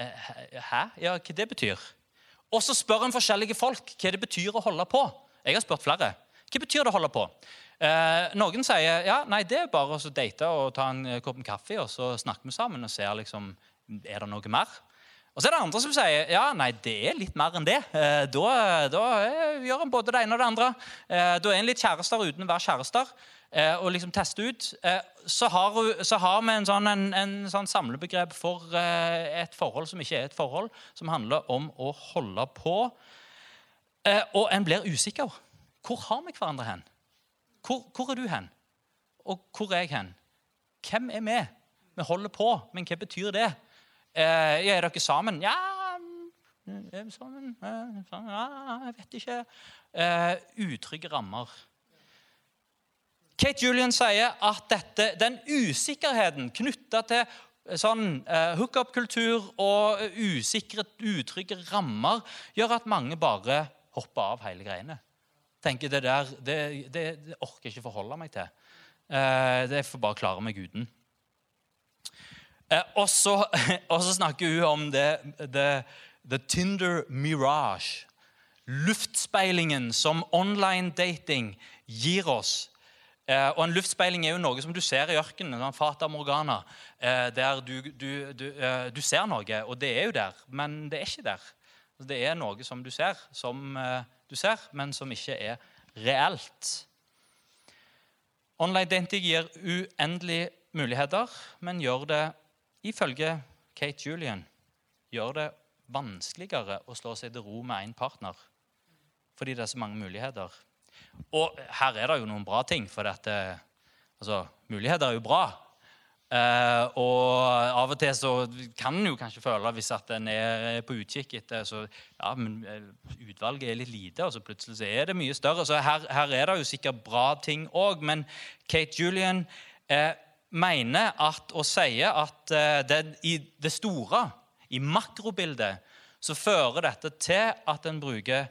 Hæ? 0.00 0.84
Ja, 1.02 1.14
hva 1.18 1.38
det 1.38 1.50
betyr? 1.54 1.90
Og 2.50 2.62
så 2.64 2.74
spør 2.74 3.06
en 3.06 3.14
forskjellige 3.14 3.56
folk 3.58 3.94
hva 3.94 4.12
det 4.14 4.20
betyr 4.22 4.56
å 4.56 4.64
holde 4.64 4.86
på. 4.90 5.04
Jeg 5.46 5.56
har 5.56 5.64
spurt 5.64 5.84
flere. 5.84 6.12
Hva 6.50 6.62
betyr 6.62 6.84
det 6.84 6.90
å 6.90 6.96
holde 6.96 7.12
på? 7.14 7.24
Eh, 7.80 8.34
noen 8.36 8.66
sier 8.66 9.06
ja, 9.06 9.22
nei, 9.30 9.44
det 9.48 9.62
er 9.62 9.72
bare 9.72 9.96
å 9.96 10.12
date 10.12 10.48
og 10.50 10.74
ta 10.76 10.90
en 10.92 11.20
kopp 11.24 11.38
kaffe, 11.46 11.78
og 11.80 11.88
så 11.88 12.12
snakker 12.20 12.50
vi 12.50 12.54
sammen 12.54 12.84
og 12.84 12.92
ser 12.92 13.14
liksom, 13.16 13.52
er 14.02 14.24
det 14.26 14.28
noe 14.28 14.52
mer. 14.52 14.80
Og 15.30 15.42
så 15.42 15.46
er 15.46 15.54
det 15.54 15.60
andre 15.62 15.80
som 15.80 15.92
sier 15.94 16.30
ja, 16.32 16.42
nei, 16.58 16.72
det 16.84 16.96
er 17.08 17.18
litt 17.18 17.36
mer 17.38 17.54
enn 17.54 17.66
det. 17.66 17.78
Eh, 17.94 18.24
da, 18.34 18.46
da 18.90 19.02
eh, 19.22 19.60
gjør 19.68 19.84
en 19.86 19.92
både 19.92 20.12
det 20.12 20.24
ene 20.24 20.34
og 20.34 20.42
det 20.42 20.48
andre. 20.50 20.70
Eh, 21.06 21.36
da 21.40 21.52
er 21.52 21.60
en 21.60 21.68
litt 21.68 21.80
kjærester 21.80 22.24
uten 22.26 22.44
å 22.44 22.50
være 22.50 22.64
kjærester. 22.66 23.12
Eh, 23.50 23.74
og 23.82 23.90
liksom 23.90 24.12
teste 24.14 24.44
ut, 24.46 24.74
eh, 24.86 25.00
så 25.26 25.48
har, 25.50 26.02
så 26.06 26.16
har, 26.22 26.42
vi 26.46 26.52
en 26.54 26.66
sånn, 26.68 26.86
en, 26.86 27.08
en 27.18 27.32
sånn 27.50 27.66
samlebegrep 27.66 28.34
for 28.36 28.70
eh, 28.78 29.40
et 29.42 29.56
forhold 29.58 29.88
som 29.90 30.02
ikke 30.02 30.20
er 30.20 30.28
et 30.28 30.36
forhold, 30.36 30.70
som 30.94 31.10
handler 31.10 31.48
om 31.50 31.66
å 31.74 31.90
holde 32.12 32.46
på. 32.54 32.76
Og 34.38 34.46
en 34.48 34.64
blir 34.64 34.86
usikker. 34.88 35.34
Hvor 35.84 35.98
har 36.06 36.22
vi 36.24 36.32
hverandre 36.32 36.64
hen? 36.64 36.84
Hvor, 37.66 37.82
hvor 37.92 38.12
er 38.12 38.16
du 38.16 38.28
hen? 38.30 38.46
Og 39.28 39.42
hvor 39.52 39.74
er 39.74 39.82
jeg 39.82 39.90
hen? 39.92 40.14
Hvem 40.88 41.10
er 41.18 41.26
vi? 41.26 41.36
Vi 41.98 42.06
holder 42.08 42.32
på, 42.32 42.46
men 42.72 42.88
hva 42.88 42.96
betyr 42.96 43.34
det? 43.36 43.50
Er 44.16 44.86
dere 44.86 45.02
sammen? 45.04 45.42
Ja, 45.44 45.52
er 46.70 47.04
vi 47.04 47.12
sammen? 47.12 47.52
Ja, 47.60 48.46
jeg 48.86 48.96
vet 49.02 49.18
ikke. 49.20 49.42
Utrygge 50.64 51.12
rammer. 51.12 51.52
Kate 53.40 53.64
Julian 53.64 53.92
sier 53.94 54.34
at 54.44 54.66
dette, 54.68 55.14
den 55.16 55.38
usikkerheten 55.48 56.50
knytta 56.52 57.00
til 57.08 57.22
eh, 57.22 57.76
sånn 57.80 58.20
uh, 58.26 58.56
hookup-kultur 58.58 59.46
og 59.56 60.02
usikre, 60.12 60.84
utrygge 61.00 61.56
rammer 61.70 62.20
gjør 62.58 62.74
at 62.76 62.88
mange 62.90 63.16
bare 63.20 63.62
hopper 63.96 64.34
av 64.34 64.42
hele 64.44 64.66
greiene. 64.66 64.98
Tenker 65.64 65.92
det 65.92 66.02
der, 66.04 66.28
det, 66.44 66.56
det, 66.92 67.04
det 67.24 67.38
orker 67.40 67.70
jeg 67.70 67.78
ikke 67.78 67.86
forholde 67.86 68.18
meg 68.20 68.32
til. 68.34 68.50
Uh, 69.08 69.64
det 69.72 69.86
får 69.88 70.02
bare 70.02 70.18
klare 70.20 70.44
meg 70.44 70.60
uten. 70.60 70.84
Uh, 72.68 72.84
og, 73.00 73.06
så, 73.08 73.38
snakker 74.18 74.52
hun 74.52 74.66
om 74.68 74.84
det, 74.92 75.08
the 75.40 76.42
Tinder 76.44 77.06
mirage. 77.08 78.04
Luftspeilingen 78.68 79.94
som 79.96 80.26
online 80.36 80.92
dating 80.92 81.54
gir 81.88 82.28
oss 82.28 82.68
Eh, 83.30 83.50
og 83.54 83.62
En 83.62 83.74
luftspeiling 83.74 84.24
er 84.26 84.34
jo 84.34 84.42
noe 84.42 84.62
som 84.62 84.72
du 84.74 84.80
ser 84.82 85.12
i 85.12 85.18
ørkenen. 85.20 85.60
En 85.62 85.76
fata 85.76 86.08
morgana, 86.10 86.60
eh, 86.98 87.28
der 87.34 87.60
du, 87.62 87.76
du, 87.86 88.10
du, 88.34 88.46
eh, 88.50 88.88
du, 88.90 89.00
ser 89.00 89.28
noe, 89.30 89.62
og 89.66 89.78
det 89.78 89.90
er 90.00 90.08
jo 90.08 90.14
der, 90.16 90.40
men 90.48 90.88
det 90.90 90.98
er 90.98 91.06
ikke 91.06 91.26
der. 91.28 91.44
Det 92.10 92.18
er 92.26 92.34
noe 92.34 92.64
som 92.66 92.82
du 92.82 92.90
ser, 92.90 93.18
som 93.36 93.76
du 94.26 94.36
ser, 94.38 94.56
men 94.72 94.94
som 94.96 95.10
ikke 95.12 95.36
er 95.36 95.58
reelt. 96.00 96.70
Online 98.58 98.88
dating 98.88 99.22
gir 99.22 99.50
uendelige 99.60 100.48
muligheter, 100.72 101.28
men 101.60 101.82
gjør 101.84 102.06
det, 102.08 102.22
ifølge 102.88 103.34
Kate 103.76 104.08
Julian, 104.08 104.46
gjør 105.12 105.36
det 105.36 105.46
vanskeligere 105.92 106.80
å 106.88 106.96
slå 106.96 107.12
seg 107.18 107.34
til 107.36 107.44
ro 107.44 107.60
med 107.62 107.84
én 107.84 107.94
partner 107.96 108.38
fordi 109.40 109.54
det 109.56 109.62
er 109.64 109.70
så 109.72 109.78
mange 109.80 109.96
muligheter. 109.96 110.52
Og 111.36 111.58
her 111.80 111.98
er 111.98 112.10
det 112.10 112.20
jo 112.22 112.28
noen 112.30 112.46
bra 112.46 112.62
ting, 112.66 112.88
for 112.90 113.06
dette, 113.06 113.34
altså, 114.20 114.44
muligheter 114.72 115.10
er 115.10 115.18
jo 115.18 115.24
bra. 115.24 115.44
Eh, 116.30 116.98
og 117.02 117.42
av 117.74 117.90
og 117.90 117.98
til 117.98 118.12
så 118.14 118.32
kan 118.78 118.94
en 118.94 119.08
jo 119.08 119.16
kanskje 119.18 119.42
føle, 119.42 119.72
hvis 119.74 119.90
at 119.96 120.12
en 120.14 120.28
er 120.30 120.78
på 120.86 120.94
utkikk 121.02 121.34
etter 121.40 121.64
så, 121.66 121.80
ja, 121.90 122.30
men 122.38 122.60
eh, 122.62 122.84
Utvalget 123.32 123.72
er 123.72 123.78
litt 123.80 123.90
lite, 123.90 124.26
og 124.26 124.34
så 124.34 124.42
plutselig 124.44 124.78
så 124.78 124.86
er 124.86 125.10
det 125.10 125.16
mye 125.18 125.34
større. 125.34 125.64
Så 125.66 125.80
her, 125.82 126.06
her 126.06 126.34
er 126.38 126.52
det 126.52 126.60
jo 126.60 126.68
sikkert 126.70 127.02
bra 127.06 127.32
ting 127.42 127.66
òg. 127.74 128.04
Men 128.06 128.22
Kate 128.70 128.94
Julian 128.98 129.42
eh, 129.90 130.12
mener 130.50 131.14
at, 131.18 131.50
og 131.54 131.66
sier 131.66 132.14
at 132.14 132.54
eh, 132.54 132.80
det, 132.86 133.00
i 133.26 133.36
det 133.62 133.72
store, 133.74 134.28
i 134.70 134.78
makrobildet, 134.78 135.82
så 136.22 136.36
fører 136.36 136.84
dette 136.84 137.10
til 137.18 137.50
at 137.50 137.86
en 137.88 138.00
bruker, 138.02 138.50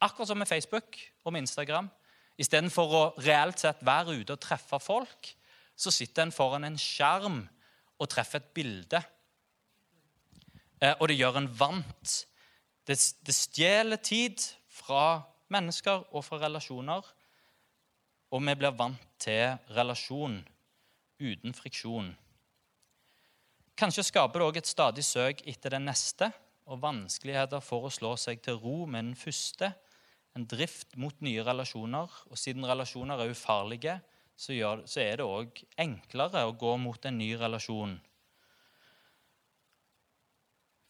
akkurat 0.00 0.30
som 0.30 0.38
med 0.40 0.48
Facebook 0.48 0.96
og 1.24 1.34
med 1.34 1.44
Instagram, 1.44 1.90
Istedenfor 2.40 2.94
å 2.96 3.02
reelt 3.20 3.60
sett 3.60 3.82
være 3.84 4.16
ute 4.16 4.34
og 4.34 4.40
treffe 4.40 4.80
folk, 4.80 5.32
så 5.76 5.92
sitter 5.92 6.26
en 6.26 6.34
foran 6.34 6.64
en 6.64 6.78
skjerm 6.80 7.42
og 8.00 8.08
treffer 8.08 8.40
et 8.40 8.52
bilde. 8.56 9.00
Eh, 10.80 10.94
og 10.96 11.08
det 11.10 11.18
gjør 11.18 11.40
en 11.40 11.50
vant. 11.60 12.14
Det, 12.88 12.96
det 12.96 13.36
stjeler 13.36 14.00
tid 14.00 14.40
fra 14.72 15.20
mennesker 15.52 16.06
og 16.10 16.24
fra 16.24 16.40
relasjoner. 16.40 17.04
Og 18.30 18.42
vi 18.46 18.56
blir 18.56 18.76
vant 18.78 19.06
til 19.20 19.56
relasjon 19.76 20.38
uten 21.20 21.56
friksjon. 21.56 22.12
Kanskje 23.80 24.04
skaper 24.06 24.40
det 24.40 24.46
òg 24.46 24.58
et 24.60 24.68
stadig 24.68 25.04
søk 25.04 25.42
etter 25.48 25.74
den 25.76 25.86
neste 25.88 26.30
og 26.70 26.82
vanskeligheter 26.82 27.62
for 27.64 27.88
å 27.88 27.92
slå 27.92 28.14
seg 28.20 28.42
til 28.44 28.60
ro 28.60 28.84
med 28.84 29.10
den 29.10 29.16
første 29.18 29.72
en 30.40 30.48
drift 30.48 30.96
mot 31.00 31.16
nye 31.24 31.44
relasjoner. 31.44 32.12
Og 32.30 32.40
siden 32.40 32.66
relasjoner 32.68 33.20
er 33.20 33.32
ufarlige, 33.34 33.98
så, 34.40 34.54
gjør, 34.56 34.86
så 34.88 35.02
er 35.04 35.20
det 35.20 35.26
òg 35.26 35.60
enklere 35.80 36.46
å 36.48 36.56
gå 36.56 36.76
mot 36.80 37.04
en 37.04 37.20
ny 37.20 37.34
relasjon. 37.38 37.98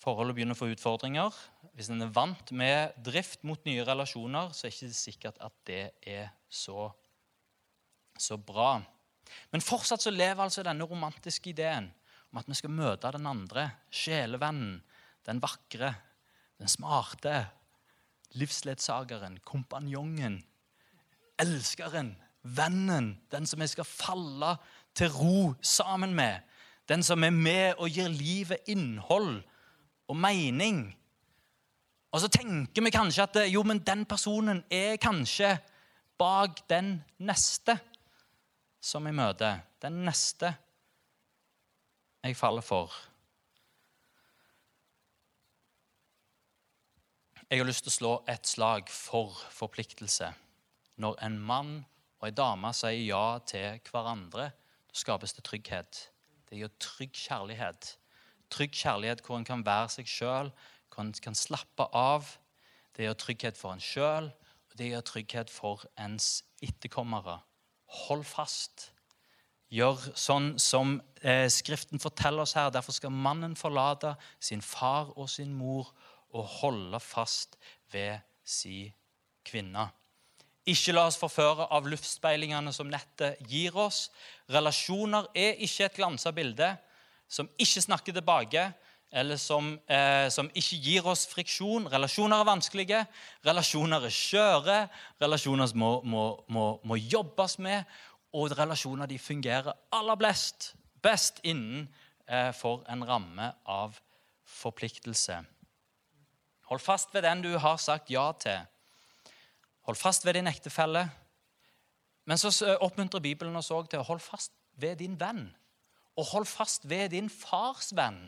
Forholdet 0.00 0.36
begynner 0.38 0.56
å 0.56 0.60
få 0.60 0.70
utfordringer. 0.72 1.34
Hvis 1.76 1.90
en 1.92 2.06
er 2.06 2.12
vant 2.14 2.52
med 2.56 2.94
drift 3.04 3.42
mot 3.44 3.60
nye 3.68 3.84
relasjoner, 3.84 4.54
så 4.56 4.66
er 4.66 4.72
det 4.72 4.78
ikke 4.78 4.96
sikkert 4.96 5.40
at 5.44 5.56
det 5.68 5.82
er 6.08 6.30
så, 6.48 6.88
så 8.16 8.38
bra. 8.40 8.78
Men 9.52 9.62
fortsatt 9.64 10.02
så 10.02 10.12
lever 10.14 10.46
altså 10.46 10.64
denne 10.66 10.86
romantiske 10.88 11.52
ideen 11.52 11.90
om 12.30 12.40
at 12.40 12.48
vi 12.48 12.56
skal 12.56 12.72
møte 12.72 13.10
den 13.12 13.26
andre, 13.28 13.66
sjelevennen, 13.92 14.78
den 15.26 15.42
vakre, 15.42 15.92
den 16.62 16.70
smarte, 16.70 17.42
livsledsageren, 18.38 19.38
kompanjongen, 19.44 20.40
elskeren, 21.40 22.14
vennen, 22.42 23.14
den 23.32 23.46
som 23.46 23.60
jeg 23.60 23.74
skal 23.74 23.88
falle 23.88 24.54
til 24.94 25.12
ro 25.12 25.54
sammen 25.62 26.14
med. 26.14 26.40
Den 26.88 27.02
som 27.06 27.24
er 27.24 27.34
med 27.34 27.78
og 27.78 27.90
gir 27.90 28.08
livet 28.08 28.70
innhold 28.70 29.42
og 30.08 30.16
mening. 30.16 30.82
Og 32.10 32.20
så 32.20 32.30
tenker 32.32 32.82
vi 32.82 32.90
kanskje 32.90 33.26
at 33.28 33.38
jo, 33.52 33.62
men 33.62 33.82
den 33.86 34.04
personen 34.08 34.64
er 34.70 34.96
kanskje 34.96 35.54
bak 36.18 36.64
den 36.70 36.98
neste. 37.18 37.78
som 38.80 39.04
jeg 39.04 39.12
møter, 39.12 39.58
den 39.82 39.98
neste 40.06 40.54
jeg 42.24 42.36
faller 42.36 42.64
for 42.64 43.09
Jeg 47.50 47.58
har 47.58 47.66
lyst 47.66 47.82
til 47.82 47.90
å 47.90 47.94
slå 47.96 48.10
et 48.30 48.46
slag 48.46 48.90
for 48.94 49.34
forpliktelse. 49.50 50.28
Når 51.02 51.16
en 51.26 51.38
mann 51.42 51.70
og 52.20 52.28
en 52.28 52.36
dame 52.38 52.70
sier 52.78 53.00
ja 53.02 53.40
til 53.42 53.80
hverandre, 53.88 54.44
da 54.86 54.98
skapes 55.00 55.34
det 55.34 55.42
trygghet. 55.48 55.98
Det 56.46 56.60
gir 56.60 56.70
trygg 56.78 57.10
kjærlighet. 57.18 57.88
Trygg 58.54 58.78
kjærlighet 58.78 59.24
hvor 59.26 59.40
en 59.40 59.48
kan 59.48 59.64
være 59.66 59.90
seg 59.96 60.06
sjøl, 60.06 60.52
hvor 60.94 61.02
en 61.02 61.10
kan 61.26 61.34
slappe 61.34 61.88
av. 61.90 62.30
Det 62.94 63.08
gir 63.08 63.18
trygghet 63.18 63.58
for 63.58 63.74
en 63.74 63.82
sjøl, 63.82 64.30
og 64.70 64.78
det 64.78 64.92
gir 64.92 65.02
trygghet 65.10 65.50
for 65.50 65.82
ens 65.98 66.44
etterkommere. 66.62 67.40
Hold 68.04 68.22
fast. 68.30 68.92
Gjør 69.74 69.98
sånn 70.14 70.52
som 70.62 71.00
eh, 71.18 71.50
Skriften 71.50 71.98
forteller 71.98 72.46
oss 72.46 72.54
her. 72.54 72.70
Derfor 72.70 72.94
skal 72.94 73.10
mannen 73.10 73.58
forlate 73.58 74.14
sin 74.38 74.62
far 74.62 75.10
og 75.16 75.26
sin 75.34 75.50
mor 75.50 75.90
og 76.32 76.46
holde 76.60 77.00
fast 77.00 77.56
ved 77.92 78.20
si 78.44 78.84
kvinne. 79.46 79.88
Ikke 80.68 80.92
la 80.92 81.06
oss 81.08 81.18
forføre 81.18 81.66
av 81.72 81.88
luftspeilingene 81.88 82.72
som 82.74 82.90
nettet 82.90 83.40
gir 83.48 83.76
oss. 83.80 84.08
Relasjoner 84.52 85.30
er 85.34 85.58
ikke 85.64 85.88
et 85.88 85.96
glansa 85.96 86.32
bilde 86.36 86.74
som 87.30 87.48
ikke 87.62 87.82
snakker 87.82 88.14
tilbake, 88.14 88.64
eller 89.10 89.36
som, 89.36 89.72
eh, 89.88 90.28
som, 90.30 90.50
ikke 90.54 90.78
gir 90.82 91.06
oss 91.06 91.26
friksjon. 91.30 91.88
Relasjoner 91.90 92.40
er 92.42 92.46
vanskelige, 92.46 93.00
relasjoner 93.46 94.06
er 94.06 94.14
skjøre, 94.14 94.78
relasjoner 95.22 95.74
må, 95.74 95.90
må, 96.04 96.24
må, 96.48 96.66
må 96.84 96.98
jobbes 96.98 97.58
med, 97.58 97.84
og 98.34 98.54
relasjoner 98.58 99.10
de 99.10 99.18
fungerer 99.18 99.72
aller 99.90 100.18
best, 100.18 100.74
best 101.02 101.40
innenfor 101.42 102.84
eh, 102.84 102.92
en 102.92 103.06
ramme 103.06 103.52
av 103.66 103.98
forpliktelse. 104.46 105.40
Hold 106.70 106.80
fast 106.80 107.14
ved 107.14 107.22
den 107.26 107.42
du 107.42 107.56
har 107.58 107.76
sagt 107.82 108.10
ja 108.10 108.30
til. 108.38 108.60
Hold 109.88 109.96
fast 109.96 110.26
ved 110.26 110.34
din 110.38 110.46
ektefelle. 110.46 111.08
Men 112.24 112.38
så 112.38 112.76
oppmuntrer 112.80 113.20
Bibelen 113.20 113.56
oss 113.58 113.72
òg 113.74 113.88
til 113.90 113.98
å 113.98 114.06
holde 114.06 114.22
fast 114.22 114.52
ved 114.78 115.00
din 115.00 115.16
venn. 115.18 115.48
Og 116.14 116.28
hold 116.30 116.46
fast 116.46 116.86
ved 116.88 117.10
din 117.10 117.30
fars 117.30 117.90
venn. 117.96 118.20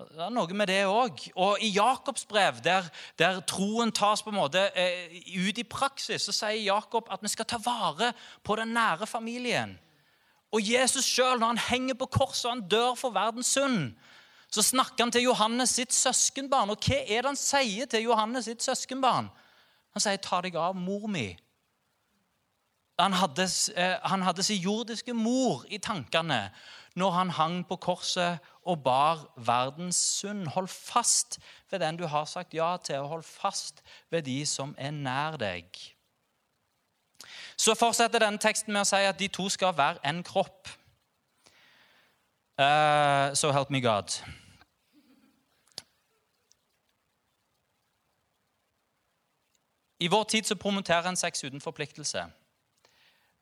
Det 0.00 0.20
er 0.24 0.32
noe 0.32 0.56
med 0.56 0.68
det 0.68 0.82
òg. 0.88 1.22
Og 1.40 1.62
i 1.64 1.70
Jakobs 1.72 2.26
brev, 2.28 2.60
der, 2.64 2.84
der, 3.20 3.40
troen 3.48 3.92
tas 3.96 4.20
på 4.24 4.32
en 4.32 4.38
måte 4.42 4.66
eh, 4.76 5.16
ut 5.40 5.58
i 5.60 5.64
praksis, 5.64 6.24
så 6.24 6.36
sier 6.36 6.60
Jakob 6.60 7.08
at 7.12 7.24
vi 7.24 7.32
skal 7.32 7.48
ta 7.48 7.60
vare 7.64 8.12
på 8.44 8.56
den 8.60 8.74
nære 8.76 9.08
familien. 9.08 9.76
Og 10.52 10.64
Jesus 10.64 11.06
sjøl, 11.06 11.38
når 11.38 11.54
han 11.54 11.66
henger 11.68 11.96
på 12.00 12.10
korset 12.12 12.48
og 12.48 12.56
han 12.58 12.68
dør 12.68 12.96
for 12.98 13.14
verdens 13.14 13.52
synd, 13.56 13.92
så 14.50 14.62
snakker 14.62 15.04
han 15.04 15.12
til 15.14 15.28
Johannes 15.28 15.76
sitt 15.78 15.94
søskenbarn. 15.94 16.70
Og 16.70 16.82
hva 16.82 16.98
er 17.04 17.22
det 17.22 17.30
han 17.30 17.38
sier 17.38 17.86
til 17.86 18.08
Johannes 18.08 18.48
sitt 18.50 18.62
søskenbarn? 18.62 19.30
Han 19.94 20.02
sier, 20.02 20.16
'Ta 20.16 20.40
deg 20.40 20.56
av 20.56 20.74
mor 20.76 21.06
mi'. 21.06 21.38
Han 22.98 23.12
hadde, 23.12 23.48
eh, 23.76 23.98
han 24.02 24.22
hadde 24.22 24.42
sin 24.42 24.60
jordiske 24.60 25.14
mor 25.14 25.64
i 25.68 25.78
tankene 25.78 26.50
når 26.94 27.10
han 27.10 27.30
hang 27.30 27.68
på 27.68 27.76
korset 27.76 28.38
og 28.66 28.82
bar 28.84 29.22
verdens 29.36 29.96
synd. 29.96 30.46
Hold 30.46 30.68
fast 30.68 31.38
ved 31.70 31.80
den 31.80 31.96
du 31.96 32.06
har 32.06 32.24
sagt 32.24 32.54
ja 32.54 32.76
til, 32.76 32.94
og 32.94 33.08
hold 33.08 33.22
fast 33.22 33.82
ved 34.10 34.22
de 34.22 34.46
som 34.46 34.74
er 34.78 34.90
nær 34.90 35.36
deg. 35.36 35.64
Så 37.56 37.74
fortsetter 37.74 38.18
denne 38.18 38.38
teksten 38.38 38.72
med 38.72 38.82
å 38.82 38.88
si 38.88 39.00
at 39.04 39.18
de 39.18 39.28
to 39.28 39.48
skal 39.48 39.76
være 39.76 40.00
en 40.04 40.22
kropp. 40.22 40.68
Uh, 42.58 43.34
so 43.34 43.52
help 43.52 43.70
me 43.70 43.80
God. 43.80 44.39
I 50.00 50.08
vår 50.08 50.24
tid 50.24 50.46
så 50.46 50.56
promoterer 50.56 51.08
en 51.08 51.16
sex 51.16 51.44
uten 51.44 51.60
forpliktelse. 51.60 52.24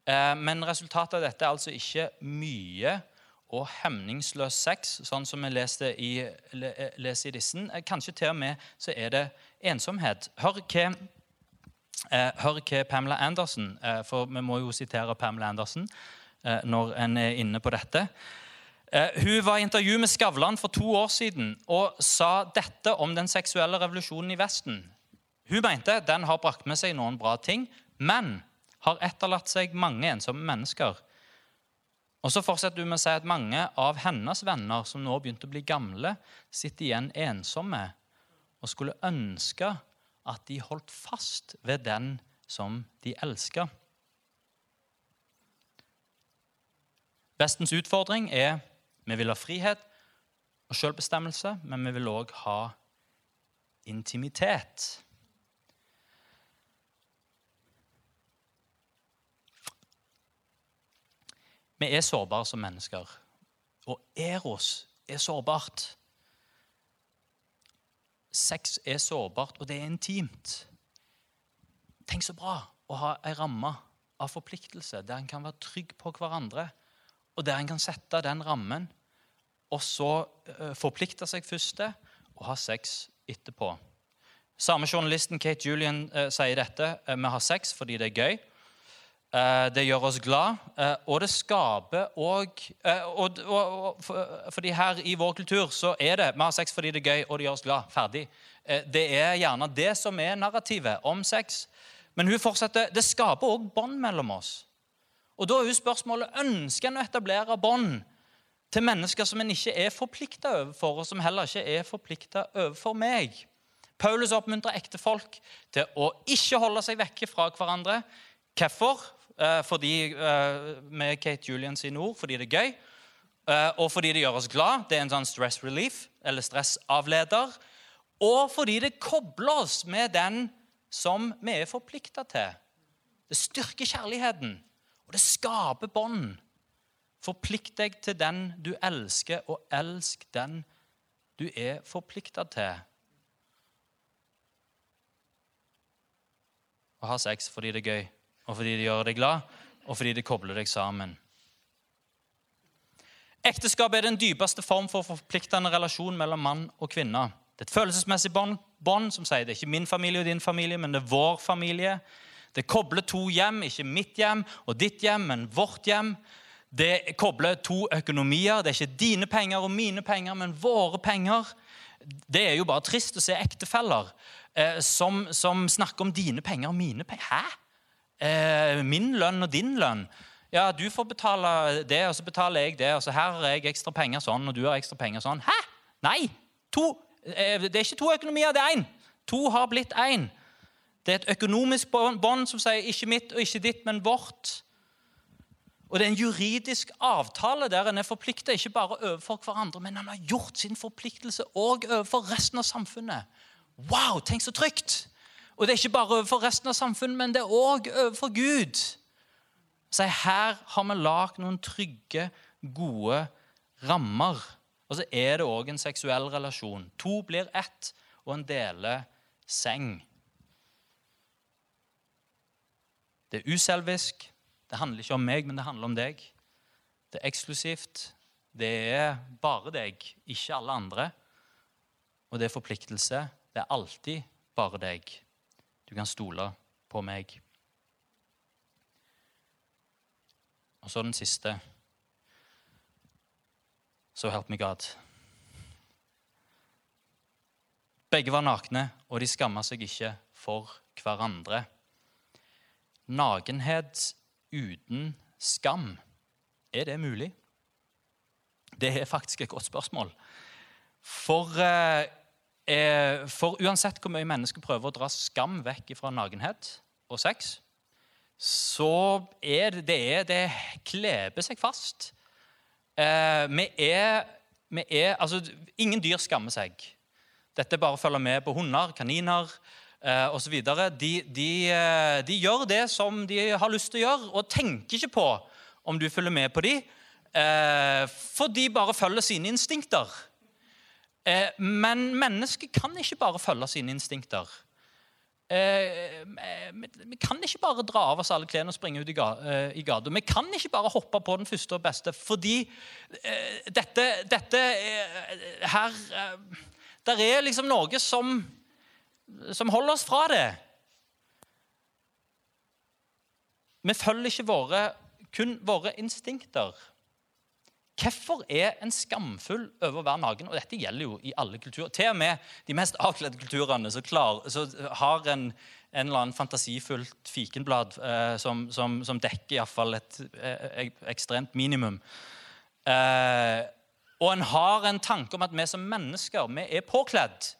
Eh, 0.09 0.35
men 0.37 0.64
resultatet 0.66 1.18
av 1.18 1.23
dette 1.23 1.44
er 1.44 1.53
altså 1.53 1.71
ikke 1.71 2.09
mye 2.25 2.97
og 3.55 3.68
hemningsløs 3.79 4.57
sex, 4.66 4.99
sånn 5.07 5.27
som 5.29 5.44
vi 5.44 5.53
leste 5.53 5.92
i, 5.94 6.12
leser 7.01 7.31
i 7.31 7.37
dissen. 7.38 7.71
Eh, 7.71 7.85
kanskje 7.87 8.16
til 8.16 8.33
og 8.33 8.40
med 8.40 8.66
så 8.81 8.97
er 8.97 9.14
det 9.14 9.23
ensomhet. 9.61 10.31
Hør 10.42 10.59
hva, 10.64 10.88
eh, 12.11 12.33
hør 12.42 12.61
hva 12.61 12.83
Pamela 12.90 13.21
Anderson 13.21 13.79
For 14.05 14.27
vi 14.27 14.40
må 14.40 14.59
jo 14.59 14.73
sitere 14.73 15.14
Pamela 15.14 15.49
Anderson 15.49 15.88
når 16.64 16.94
en 16.97 17.16
er 17.16 17.35
inne 17.37 17.61
på 17.61 17.71
dette. 17.71 18.09
Hun 19.23 19.44
var 19.44 19.59
i 19.59 19.62
intervju 19.62 19.99
med 19.99 20.09
Skavlan 20.09 20.57
for 20.57 20.68
to 20.68 20.94
år 20.94 21.09
siden 21.09 21.57
og 21.66 21.97
sa 22.01 22.44
dette 22.44 22.94
om 22.94 23.14
den 23.14 23.29
seksuelle 23.29 23.77
revolusjonen 23.79 24.31
i 24.31 24.38
Vesten. 24.38 24.79
Hun 25.49 25.65
mente 25.65 26.01
den 26.07 26.27
har 26.29 26.41
brakt 26.43 26.67
med 26.69 26.79
seg 26.79 26.97
noen 26.97 27.17
bra 27.21 27.37
ting, 27.41 27.67
men 27.99 28.39
har 28.85 29.01
etterlatt 29.05 29.49
seg 29.51 29.75
mange 29.75 30.07
ensomme 30.11 30.45
mennesker. 30.47 30.99
Og 32.23 32.35
så 32.35 32.43
fortsetter 32.43 32.83
hun 32.83 32.91
med 32.91 32.99
å 32.99 33.03
si 33.03 33.15
at 33.15 33.27
mange 33.29 33.63
av 33.79 34.01
hennes 34.03 34.43
venner 34.45 34.85
som 34.89 35.05
nå 35.05 35.17
begynte 35.23 35.47
å 35.49 35.53
bli 35.53 35.63
gamle, 35.67 36.17
sitter 36.51 36.89
igjen 36.89 37.11
ensomme 37.15 37.85
og 38.59 38.71
skulle 38.71 38.97
ønske 39.07 39.71
at 40.29 40.45
de 40.51 40.59
holdt 40.61 40.91
fast 40.93 41.55
ved 41.65 41.87
den 41.87 42.17
som 42.51 42.83
de 43.07 43.15
elsker. 43.23 43.69
Vestens 47.39 47.73
utfordring 47.73 48.29
er 48.35 48.59
vi 49.07 49.17
vil 49.17 49.31
ha 49.31 49.39
frihet 49.39 49.81
og 50.69 50.77
selvbestemmelse, 50.77 51.55
men 51.65 51.87
vi 51.87 51.95
vil 51.97 52.11
òg 52.11 52.35
ha 52.43 52.59
intimitet. 53.89 54.99
Vi 61.79 61.91
er 61.95 62.03
sårbare 62.03 62.47
som 62.47 62.61
mennesker. 62.61 63.07
Og 63.87 64.01
Eros 64.17 64.88
er 65.09 65.21
sårbart. 65.23 65.85
Sex 68.35 68.79
er 68.87 68.99
sårbart, 68.99 69.57
og 69.61 69.69
det 69.69 69.79
er 69.79 69.87
intimt. 69.87 70.67
Tenk 72.09 72.25
så 72.25 72.35
bra 72.37 72.61
å 72.88 72.99
ha 72.99 73.14
ei 73.27 73.35
ramme 73.38 73.71
av 74.19 74.31
forpliktelse 74.33 75.05
der 75.07 75.21
en 75.21 75.31
kan 75.31 75.45
være 75.47 75.61
trygg 75.62 75.95
på 76.01 76.12
hverandre, 76.19 76.69
og 77.38 77.47
der 77.47 77.61
en 77.61 77.71
kan 77.71 77.83
sette 77.83 78.21
den 78.25 78.43
rammen, 78.43 78.88
og 79.71 79.83
så 79.85 80.25
uh, 80.25 80.73
forplikte 80.75 81.29
seg 81.29 81.47
først 81.47 81.77
til 81.79 81.93
og 82.38 82.47
ha 82.49 82.57
sex 82.59 83.09
etterpå. 83.29 83.75
Samme 84.59 84.88
journalisten 84.91 85.38
Kate 85.38 85.69
Julian 85.69 86.07
uh, 86.14 86.29
sier 86.35 86.59
dette. 86.59 86.95
Vi 87.07 87.33
har 87.35 87.45
sex 87.45 87.75
fordi 87.77 87.99
det 88.01 88.11
er 88.11 88.19
gøy. 88.19 88.38
Eh, 89.29 89.67
det 89.75 89.83
gjør 89.85 90.07
oss 90.09 90.17
glad, 90.25 90.57
eh, 90.81 90.95
og 91.05 91.19
det 91.21 91.27
skaper 91.29 92.14
òg 92.17 92.62
eh, 92.81 93.03
Fordi 94.49 94.71
her 94.73 95.03
i 95.05 95.12
vår 95.21 95.35
kultur 95.43 95.69
så 95.69 95.91
er 96.01 96.17
det 96.17 96.29
vi 96.33 96.41
har 96.41 96.55
sex 96.57 96.73
fordi 96.73 96.95
det 96.97 97.03
er 97.03 97.11
gøy, 97.11 97.25
og 97.29 97.38
det 97.38 97.45
gjør 97.45 97.57
oss 97.59 97.64
glad. 97.67 97.91
Ferdig. 97.93 98.29
Det 98.64 99.03
er 99.17 99.37
gjerne 99.41 99.69
det 99.77 99.91
som 99.97 100.19
er 100.21 100.37
narrativet 100.37 101.05
om 101.05 101.21
sex. 101.25 101.67
Men 102.17 102.29
hun 102.29 102.41
fortsetter 102.41 102.88
det 102.93 103.05
skaper 103.05 103.53
òg 103.53 103.69
bånd 103.75 103.99
mellom 104.01 104.31
oss. 104.31 104.64
Og 105.37 105.49
Da 105.49 105.61
er 105.61 105.69
jo 105.69 105.77
spørsmålet 105.77 106.41
ønsker 106.41 106.88
en 106.88 106.97
å 106.97 107.05
etablere 107.05 107.57
bånd 107.61 108.01
til 108.73 108.83
mennesker 108.83 109.25
som 109.25 109.41
en 109.41 109.51
ikke 109.51 109.77
er 109.77 109.93
forplikta 109.93 110.55
overfor, 110.62 110.99
og 110.99 111.07
som 111.07 111.21
heller 111.21 111.45
ikke 111.45 111.64
er 111.77 111.85
forplikta 111.85 112.47
overfor 112.55 112.97
meg. 112.97 113.37
Paulus 113.99 114.33
oppmuntrer 114.33 114.77
ektefolk 114.77 115.38
til 115.73 115.85
å 115.97 116.11
ikke 116.27 116.61
holde 116.61 116.83
seg 116.83 116.99
vekke 116.99 117.29
fra 117.29 117.51
hverandre. 117.51 118.03
Hvorfor? 118.57 119.18
Eh, 119.38 119.62
fordi, 119.62 120.12
eh, 120.12 120.83
med 120.90 121.20
Kate 121.20 121.48
Julian 121.48 121.77
sine 121.77 121.98
ord 121.98 122.16
fordi 122.18 122.37
det 122.37 122.53
er 122.53 122.59
gøy, 122.59 122.74
eh, 123.48 123.70
og 123.79 123.92
fordi 123.92 124.12
det 124.12 124.22
gjør 124.22 124.38
oss 124.40 124.48
glad. 124.48 124.88
Det 124.88 124.98
er 124.98 125.03
en 125.03 125.12
sånn 125.12 125.27
stress 125.27 125.62
relief, 125.62 126.09
eller 126.24 126.42
stressavleder. 126.42 127.55
Og 128.20 128.51
fordi 128.51 128.81
det 128.81 128.98
kobler 128.98 129.62
oss 129.62 129.85
med 129.87 130.12
den 130.12 130.51
som 130.90 131.35
vi 131.40 131.53
er 131.53 131.70
forplikta 131.70 132.27
til. 132.27 132.51
Det 133.29 133.37
styrker 133.37 133.87
kjærligheten, 133.87 134.59
og 135.07 135.12
det 135.12 135.20
skaper 135.20 135.87
bånd. 135.87 136.38
Forplikt 137.22 137.77
deg 137.77 138.03
til 138.03 138.18
den 138.18 138.55
du 138.59 138.74
elsker, 138.83 139.40
og 139.46 139.62
elsk 139.70 140.27
den 140.35 140.64
du 141.38 141.48
er 141.55 141.79
forplikta 141.87 142.42
til. 142.51 142.74
Å 146.98 147.07
ha 147.07 147.18
sex 147.22 147.46
fordi 147.48 147.70
det 147.70 147.87
er 147.87 147.90
gøy 147.92 148.18
og 148.49 148.57
fordi 148.57 148.77
de 148.79 148.87
gjør 148.89 149.09
deg 149.09 149.19
glad, 149.19 149.45
og 149.87 149.97
fordi 149.97 150.15
de 150.17 150.25
kobler 150.25 150.57
deg 150.59 150.69
sammen. 150.69 151.15
Ekteskap 153.47 153.95
er 153.95 154.09
den 154.09 154.19
dypeste 154.19 154.65
form 154.65 154.89
for 154.91 155.07
forpliktende 155.07 155.71
relasjon 155.73 156.17
mellom 156.19 156.43
mann 156.43 156.65
og 156.81 156.91
kvinne. 156.91 157.29
Det 157.55 157.67
er 157.67 157.69
et 157.69 157.75
følelsesmessig 157.75 158.33
bånd 158.35 159.13
som 159.15 159.27
sier 159.27 159.47
det 159.47 159.55
er 159.55 159.61
ikke 159.61 159.71
min 159.77 159.87
familie 159.87 160.23
og 160.23 160.29
din 160.29 160.43
familie, 160.43 160.79
men 160.79 160.95
det 160.95 161.03
er 161.03 161.11
vår 161.11 161.39
familie. 161.43 161.99
Det 162.55 162.67
kobler 162.67 163.05
to 163.07 163.29
hjem, 163.31 163.63
ikke 163.67 163.87
mitt 163.87 164.19
hjem 164.19 164.45
og 164.67 164.79
ditt 164.81 165.03
hjem, 165.05 165.29
men 165.31 165.47
vårt 165.55 165.87
hjem. 165.87 166.15
Det 166.71 167.17
kobler 167.21 167.61
to 167.65 167.87
økonomier. 167.93 168.63
Det 168.63 168.73
er 168.73 168.77
ikke 168.77 169.01
dine 169.01 169.27
penger 169.31 169.65
og 169.65 169.71
mine 169.71 170.03
penger, 170.03 170.35
men 170.35 170.57
våre 170.63 170.99
penger. 170.99 171.47
Det 172.27 172.45
er 172.51 172.59
jo 172.59 172.67
bare 172.69 172.85
trist 172.85 173.17
å 173.19 173.23
se 173.23 173.37
ektefeller 173.37 174.11
eh, 174.55 174.79
som, 174.85 175.27
som, 175.33 175.67
snakker 175.69 176.07
om 176.07 176.13
dine 176.15 176.45
penger 176.45 176.71
og 176.71 176.79
mine 176.79 177.07
penger. 177.09 177.27
Hæ? 177.31 177.43
Eh, 178.21 178.85
min 178.85 179.13
lønn 179.19 179.43
og 179.43 179.53
din 179.53 179.77
lønn. 179.79 180.07
Ja, 180.53 180.73
du 180.73 180.91
får 180.91 181.05
betale 181.05 181.83
det, 181.89 182.07
og 182.09 182.15
så 182.15 182.25
betaler 182.25 182.61
jeg 182.61 182.79
det. 182.79 182.95
og 182.95 183.03
så 183.03 183.11
Her 183.11 183.33
har 183.33 183.47
jeg 183.47 183.67
ekstra 183.67 183.93
penger 183.93 184.21
sånn, 184.21 184.49
og 184.49 184.55
du 184.55 184.65
har 184.67 184.77
ekstra 184.77 184.97
penger 184.97 185.21
sånn. 185.21 185.43
Hæ? 185.45 185.59
Nei! 186.03 186.31
To. 186.73 186.97
Eh, 187.27 187.61
det 187.61 187.77
er 187.77 187.85
ikke 187.85 188.01
to 188.01 188.13
økonomier, 188.13 188.53
det 188.53 188.63
er 188.63 188.77
én. 188.79 188.87
To 189.27 189.51
har 189.51 189.67
blitt 189.67 189.93
én. 189.93 190.31
Det 191.07 191.15
er 191.15 191.21
et 191.21 191.37
økonomisk 191.37 191.91
bånd 191.91 192.49
som 192.49 192.59
sier 192.59 192.83
'ikke 192.83 193.07
mitt 193.07 193.33
og 193.33 193.41
ikke 193.41 193.59
ditt, 193.59 193.85
men 193.87 194.01
vårt'. 194.01 194.63
Og 195.91 195.99
Det 195.99 196.07
er 196.07 196.11
en 196.11 196.17
juridisk 196.17 196.91
avtale 197.01 197.69
der 197.69 197.89
en 197.89 197.99
er 197.99 198.03
forplikta 198.03 198.53
ikke 198.53 198.71
bare 198.71 198.97
overfor 199.03 199.37
hverandre, 199.37 199.81
men 199.81 199.97
han 199.97 200.09
har 200.09 200.17
gjort 200.17 200.59
sin 200.59 200.77
forpliktelse 200.77 201.43
òg 201.57 201.91
overfor 201.91 202.33
resten 202.33 202.59
av 202.59 202.65
samfunnet. 202.65 203.25
Wow, 203.91 204.21
tenk 204.21 204.43
så 204.43 204.51
trygt! 204.51 205.08
Og 205.59 205.66
det 205.66 205.75
er 205.75 205.81
ikke 205.81 205.97
bare 205.97 206.21
overfor 206.21 206.42
resten 206.44 206.71
av 206.71 206.77
samfunnet, 206.79 207.18
men 207.18 207.35
det 207.35 207.42
er 207.42 207.51
òg 207.51 207.90
overfor 207.90 208.31
Gud. 208.31 208.79
Så 209.90 210.07
her 210.07 210.55
har 210.55 210.87
vi 210.87 210.97
lagd 210.99 211.40
noen 211.42 211.59
trygge, 211.59 212.29
gode 212.62 213.25
rammer. 213.88 214.38
Og 214.88 215.01
så 215.01 215.07
er 215.11 215.40
det 215.40 215.49
òg 215.49 215.73
en 215.73 215.81
seksuell 215.81 216.31
relasjon. 216.31 216.87
To 217.03 217.21
blir 217.27 217.51
ett, 217.57 217.92
og 218.23 218.37
en 218.37 218.47
deler 218.47 219.03
seng. 219.49 219.97
Det 223.29 223.42
er 223.42 223.51
uselvisk. 223.51 224.31
Det 224.71 224.79
handler 224.79 225.03
ikke 225.03 225.16
om 225.16 225.27
meg, 225.27 225.47
men 225.49 225.59
det 225.59 225.66
handler 225.66 225.90
om 225.90 225.99
deg. 225.99 226.23
Det 227.11 227.18
er 227.18 227.29
eksklusivt. 227.33 228.12
Det 228.59 228.75
er 228.94 229.16
bare 229.42 229.73
deg, 229.75 230.03
ikke 230.29 230.55
alle 230.55 230.83
andre. 230.85 231.11
Og 232.31 232.38
det 232.38 232.49
er 232.49 232.55
forpliktelse. 232.55 233.27
Det 233.55 233.64
er 233.64 233.73
alltid 233.75 234.23
bare 234.57 234.81
deg. 234.81 235.18
Du 235.88 235.94
kan 235.94 236.07
stole 236.07 236.51
på 236.88 237.01
meg. 237.01 237.33
Og 240.85 240.90
så 240.90 241.03
den 241.03 241.16
siste. 241.16 241.55
So 244.14 244.31
help 244.31 244.48
me 244.48 244.57
God. 244.57 244.85
Begge 248.11 248.33
var 248.33 248.44
nakne, 248.44 248.88
og 249.09 249.20
de 249.20 249.29
skamma 249.29 249.62
seg 249.64 249.83
ikke 249.85 250.14
for 250.37 250.70
hverandre. 251.03 251.64
Nakenhet 253.09 254.14
uten 254.53 255.14
skam, 255.38 255.94
er 256.72 256.88
det 256.88 257.01
mulig? 257.01 257.31
Det 258.81 258.94
er 259.01 259.09
faktisk 259.09 259.40
et 259.40 259.53
godt 259.53 259.68
spørsmål. 259.68 260.12
For, 261.01 261.53
eh, 261.61 262.09
for 263.33 263.57
uansett 263.65 263.97
hvor 264.03 264.13
mye 264.13 264.29
mennesker 264.29 264.61
prøver 264.61 264.91
å 264.91 264.93
dra 264.93 265.07
skam 265.09 265.63
vekk 265.65 265.95
fra 265.97 266.11
nakenhet 266.13 266.69
og 267.09 267.21
sex, 267.23 267.55
så 268.39 269.25
er 269.43 269.71
det 269.71 269.87
det, 269.89 270.29
det 270.29 270.45
kleber 270.87 271.43
seg 271.43 271.59
fast. 271.59 272.13
Eh, 272.99 273.47
vi 273.51 273.67
er, 273.89 274.23
vi 274.71 274.85
er 274.91 275.17
Altså, 275.19 275.43
ingen 275.79 276.01
dyr 276.03 276.21
skammer 276.23 276.55
seg. 276.55 276.73
Dette 277.59 277.79
bare 277.79 277.99
å 277.99 278.01
følge 278.01 278.21
med 278.23 278.45
på 278.47 278.55
hunder, 278.55 278.93
kaniner, 278.95 279.51
eh, 280.03 280.35
osv. 280.35 280.55
De, 280.63 281.13
de, 281.27 281.51
eh, 281.75 282.21
de 282.27 282.39
gjør 282.39 282.67
det 282.71 282.85
som 282.91 283.25
de 283.27 283.41
har 283.51 283.71
lyst 283.71 283.91
til 283.91 284.05
å 284.05 284.07
gjøre, 284.07 284.31
og 284.33 284.51
tenker 284.51 284.99
ikke 284.99 285.15
på 285.19 285.29
om 285.89 285.99
du 285.99 286.07
følger 286.11 286.35
med 286.35 286.53
på 286.55 286.63
dem, 286.63 286.83
eh, 287.35 288.07
for 288.07 288.47
de 288.47 288.69
bare 288.71 288.95
følger 288.95 289.25
sine 289.25 289.51
instinkter. 289.51 290.07
Eh, 291.29 291.51
men 291.61 292.09
mennesket 292.17 292.73
kan 292.73 292.97
ikke 292.97 293.21
bare 293.21 293.43
følge 293.43 293.69
sine 293.69 293.93
instinkter. 293.93 294.49
Eh, 295.51 296.25
vi 297.09 297.17
kan 297.17 297.41
ikke 297.45 297.61
bare 297.62 297.85
dra 297.88 298.03
av 298.12 298.21
oss 298.21 298.31
alle 298.33 298.49
klærne 298.49 298.73
og 298.73 298.77
springe 298.77 299.01
ut 299.01 299.09
i 299.09 299.17
eh, 299.17 299.85
gata. 299.85 300.12
Vi 300.12 300.25
kan 300.25 300.49
ikke 300.55 300.73
bare 300.73 300.93
hoppe 300.93 301.21
på 301.25 301.37
den 301.41 301.49
første 301.49 301.77
og 301.77 301.85
beste, 301.85 302.12
fordi 302.12 302.61
eh, 303.23 303.73
dette, 303.73 304.09
dette 304.29 304.62
her 305.73 305.97
Der 307.09 307.21
er 307.25 307.41
liksom 307.41 307.69
noe 307.71 307.99
som 308.03 308.43
som 309.53 309.69
holder 309.69 309.93
oss 309.93 310.05
fra 310.09 310.23
det. 310.33 310.47
Vi 313.83 313.95
følger 313.95 314.31
ikke 314.33 314.47
våre, 314.49 314.83
kun 315.37 315.59
våre 315.67 315.93
instinkter. 316.01 316.77
Hvorfor 317.99 318.45
er 318.49 318.77
en 318.83 318.93
skamfull 318.95 319.65
over 319.83 320.01
å 320.01 320.07
være 320.07 320.23
naken? 320.23 320.51
Og 320.51 320.55
dette 320.55 320.79
gjelder 320.79 321.03
jo 321.03 321.17
i 321.27 321.33
alle 321.41 321.59
kulturer. 321.59 321.91
Til 321.95 322.13
og 322.13 322.21
med 322.21 322.51
de 322.69 322.77
mest 322.79 322.99
avkledde 323.03 323.41
kulturene 323.41 323.91
så, 323.91 324.03
klar, 324.07 324.45
så 324.47 324.69
har 325.01 325.27
en, 325.33 325.49
en, 325.91 326.05
eller 326.07 326.21
annen 326.21 326.37
fantasifullt 326.37 327.33
fikenblad 327.33 327.99
eh, 327.99 328.37
som, 328.39 328.69
som, 328.75 329.01
som, 329.07 329.19
dekker 329.23 329.59
iallfall 329.59 329.99
et 329.99 330.21
eh, 330.39 330.93
ekstremt 331.11 331.59
minimum. 331.59 331.99
Eh, 332.87 333.67
og 334.19 334.33
en 334.33 334.47
har 334.53 334.87
en 334.87 335.03
tanke 335.03 335.35
om 335.35 335.47
at 335.47 335.55
vi 335.55 335.67
som 335.67 335.83
mennesker 335.91 336.47
vi 336.55 336.67
er 336.79 336.87
påkledd. 336.87 337.55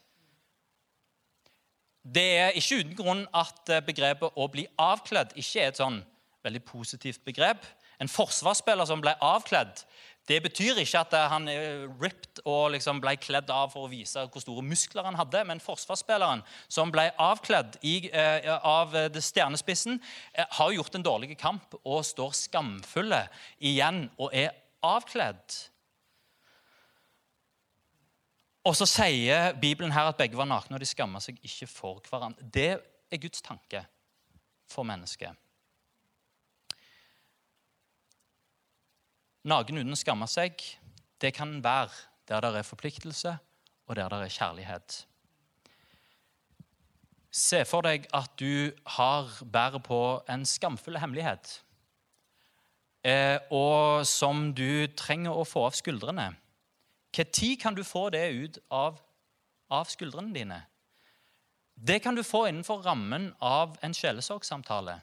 Det 2.15 2.29
er 2.39 2.57
ikke 2.57 2.81
uten 2.81 2.95
grunn 2.97 3.27
at 3.37 3.75
eh, 3.75 3.83
begrepet 3.85 4.33
'å 4.39 4.47
bli 4.53 4.67
avkledd' 4.79 5.35
ikke 5.37 5.61
er 5.61 5.69
et 5.73 5.83
sånn 5.83 6.01
veldig 6.47 6.63
positivt 6.65 7.25
begrep. 7.25 7.67
En 8.01 8.09
forsvarsspiller 8.09 8.87
som 8.87 9.03
ble 9.03 9.15
avkledd, 9.21 9.83
det 10.29 10.43
betyr 10.45 10.77
ikke 10.83 11.01
at 11.01 11.15
eh, 11.17 11.31
han 11.33 11.49
er 11.49 11.87
ripped 12.03 12.43
og 12.45 12.75
liksom 12.75 13.01
ble 13.01 13.15
kledd 13.21 13.49
av 13.53 13.73
for 13.73 13.87
å 13.87 13.93
vise 13.93 14.27
hvor 14.29 14.45
store 14.45 14.65
muskler 14.67 15.07
han 15.09 15.17
hadde. 15.17 15.41
Men 15.49 15.63
forsvarsspilleren 15.65 16.45
som 16.69 16.93
ble 16.93 17.07
avkledd 17.17 17.79
i, 17.81 18.11
eh, 18.13 18.51
av 18.57 18.93
stjernespissen, 19.17 19.97
eh, 20.35 20.45
har 20.59 20.77
gjort 20.77 20.99
en 20.99 21.07
dårlig 21.07 21.39
kamp 21.41 21.79
og 21.81 22.05
står 22.05 22.37
skamfulle 22.37 23.25
igjen 23.59 24.05
og 24.19 24.37
er 24.37 24.53
avkledd. 24.85 25.59
Og 28.69 28.77
så 28.77 28.85
sier 28.85 29.55
Bibelen 29.57 29.95
her 29.97 30.11
at 30.11 30.19
begge 30.21 30.37
var 30.37 30.49
nakne, 30.51 30.77
og 30.77 30.83
de 30.83 30.89
skamma 30.89 31.23
seg 31.25 31.39
ikke 31.41 31.71
for 31.71 32.03
hverandre. 32.05 32.45
Det 32.53 32.73
er 33.09 33.23
Guds 33.23 33.41
tanke 33.41 33.87
for 34.69 34.85
mennesket. 34.85 35.33
Naken 39.49 39.81
uten 39.81 39.95
å 39.95 39.97
skamme 39.97 40.27
seg, 40.29 40.61
det 41.23 41.31
kan 41.37 41.55
være 41.65 41.95
der 42.29 42.45
det 42.45 42.59
er 42.61 42.67
forpliktelse, 42.67 43.31
og 43.89 43.97
der 43.97 44.11
det 44.13 44.19
er 44.27 44.35
kjærlighet. 44.35 44.97
Se 47.33 47.63
for 47.69 47.87
deg 47.87 48.05
at 48.17 48.35
du 48.41 48.75
har 48.99 49.31
bærer 49.53 49.81
på 49.85 50.01
en 50.29 50.45
skamfull 50.49 50.99
hemmelighet, 51.01 51.63
eh, 53.09 53.39
og 53.49 54.05
som 54.09 54.51
du 54.53 54.89
trenger 54.99 55.33
å 55.33 55.47
få 55.49 55.65
av 55.69 55.79
skuldrene. 55.79 56.35
Når 57.17 57.55
kan 57.63 57.75
du 57.75 57.85
få 57.85 58.11
det 58.13 58.27
ut 58.37 58.59
av, 58.69 58.99
av 59.73 59.89
skuldrene 59.89 60.35
dine? 60.35 60.59
Det 61.75 62.03
kan 62.03 62.15
du 62.15 62.23
få 62.27 62.49
innenfor 62.51 62.83
rammen 62.85 63.31
av 63.41 63.79
en 63.83 63.95
sjelesorgsamtale. 63.95 64.99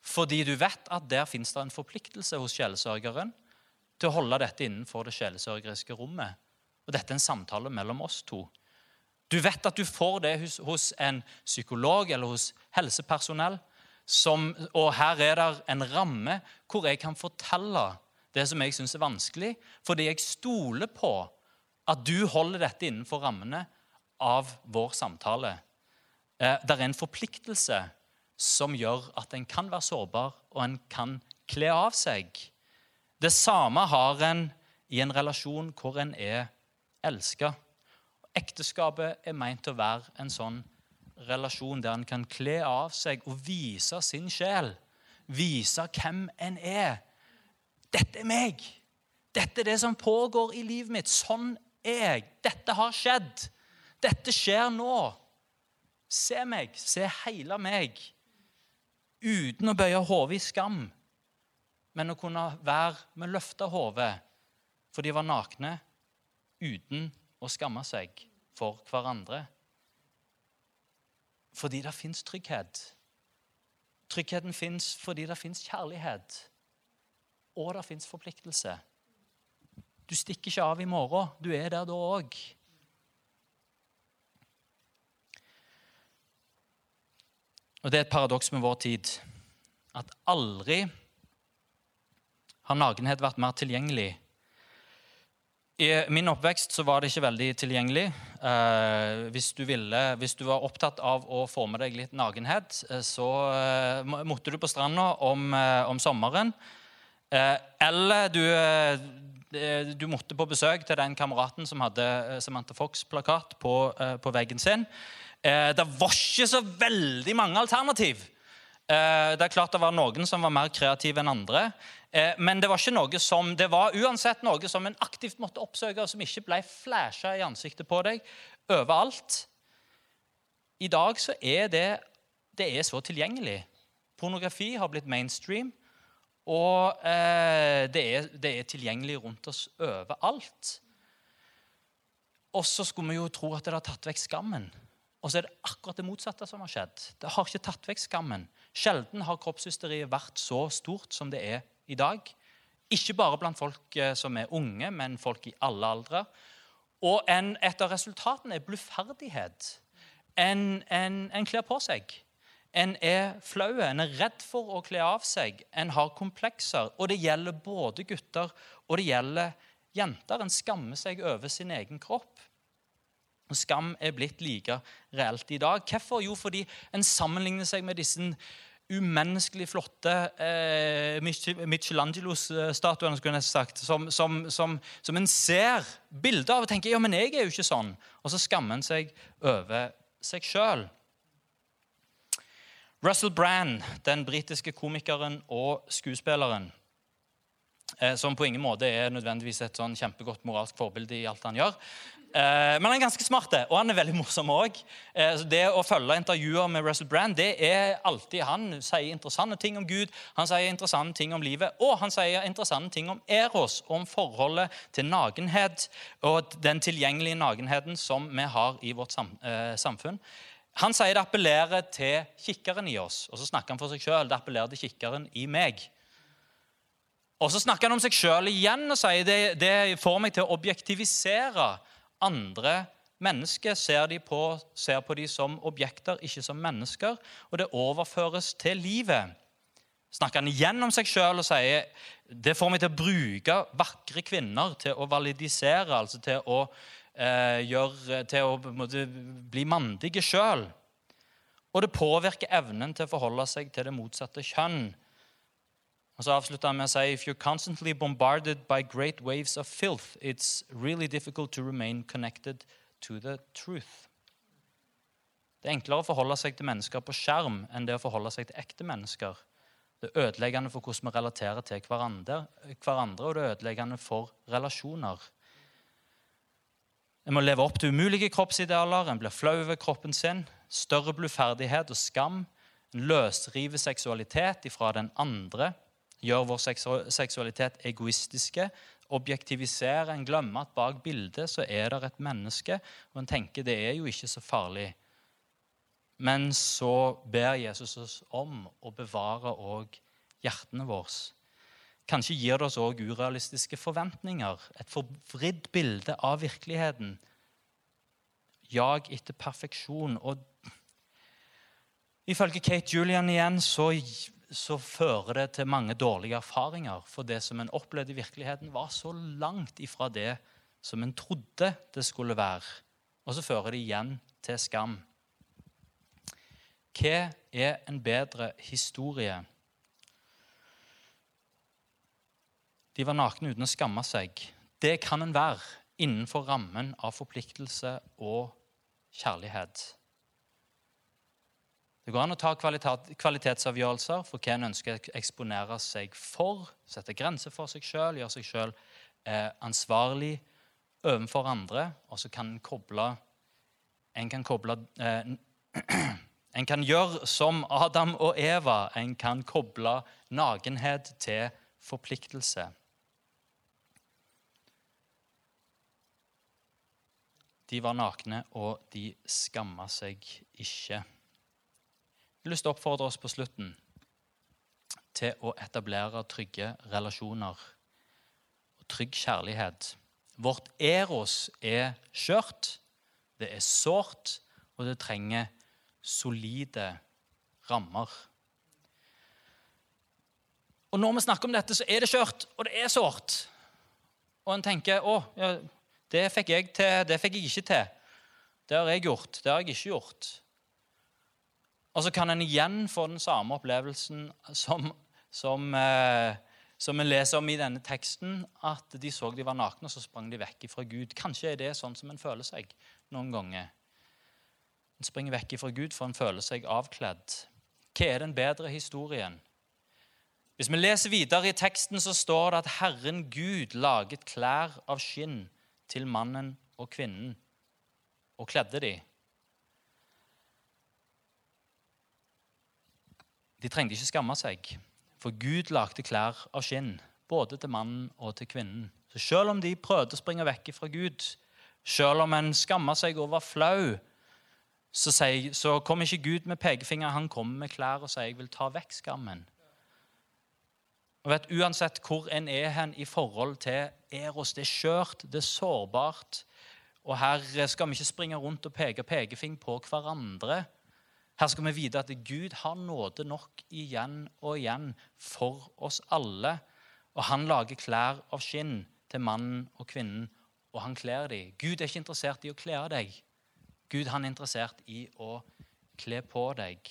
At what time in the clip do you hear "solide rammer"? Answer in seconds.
385.98-388.08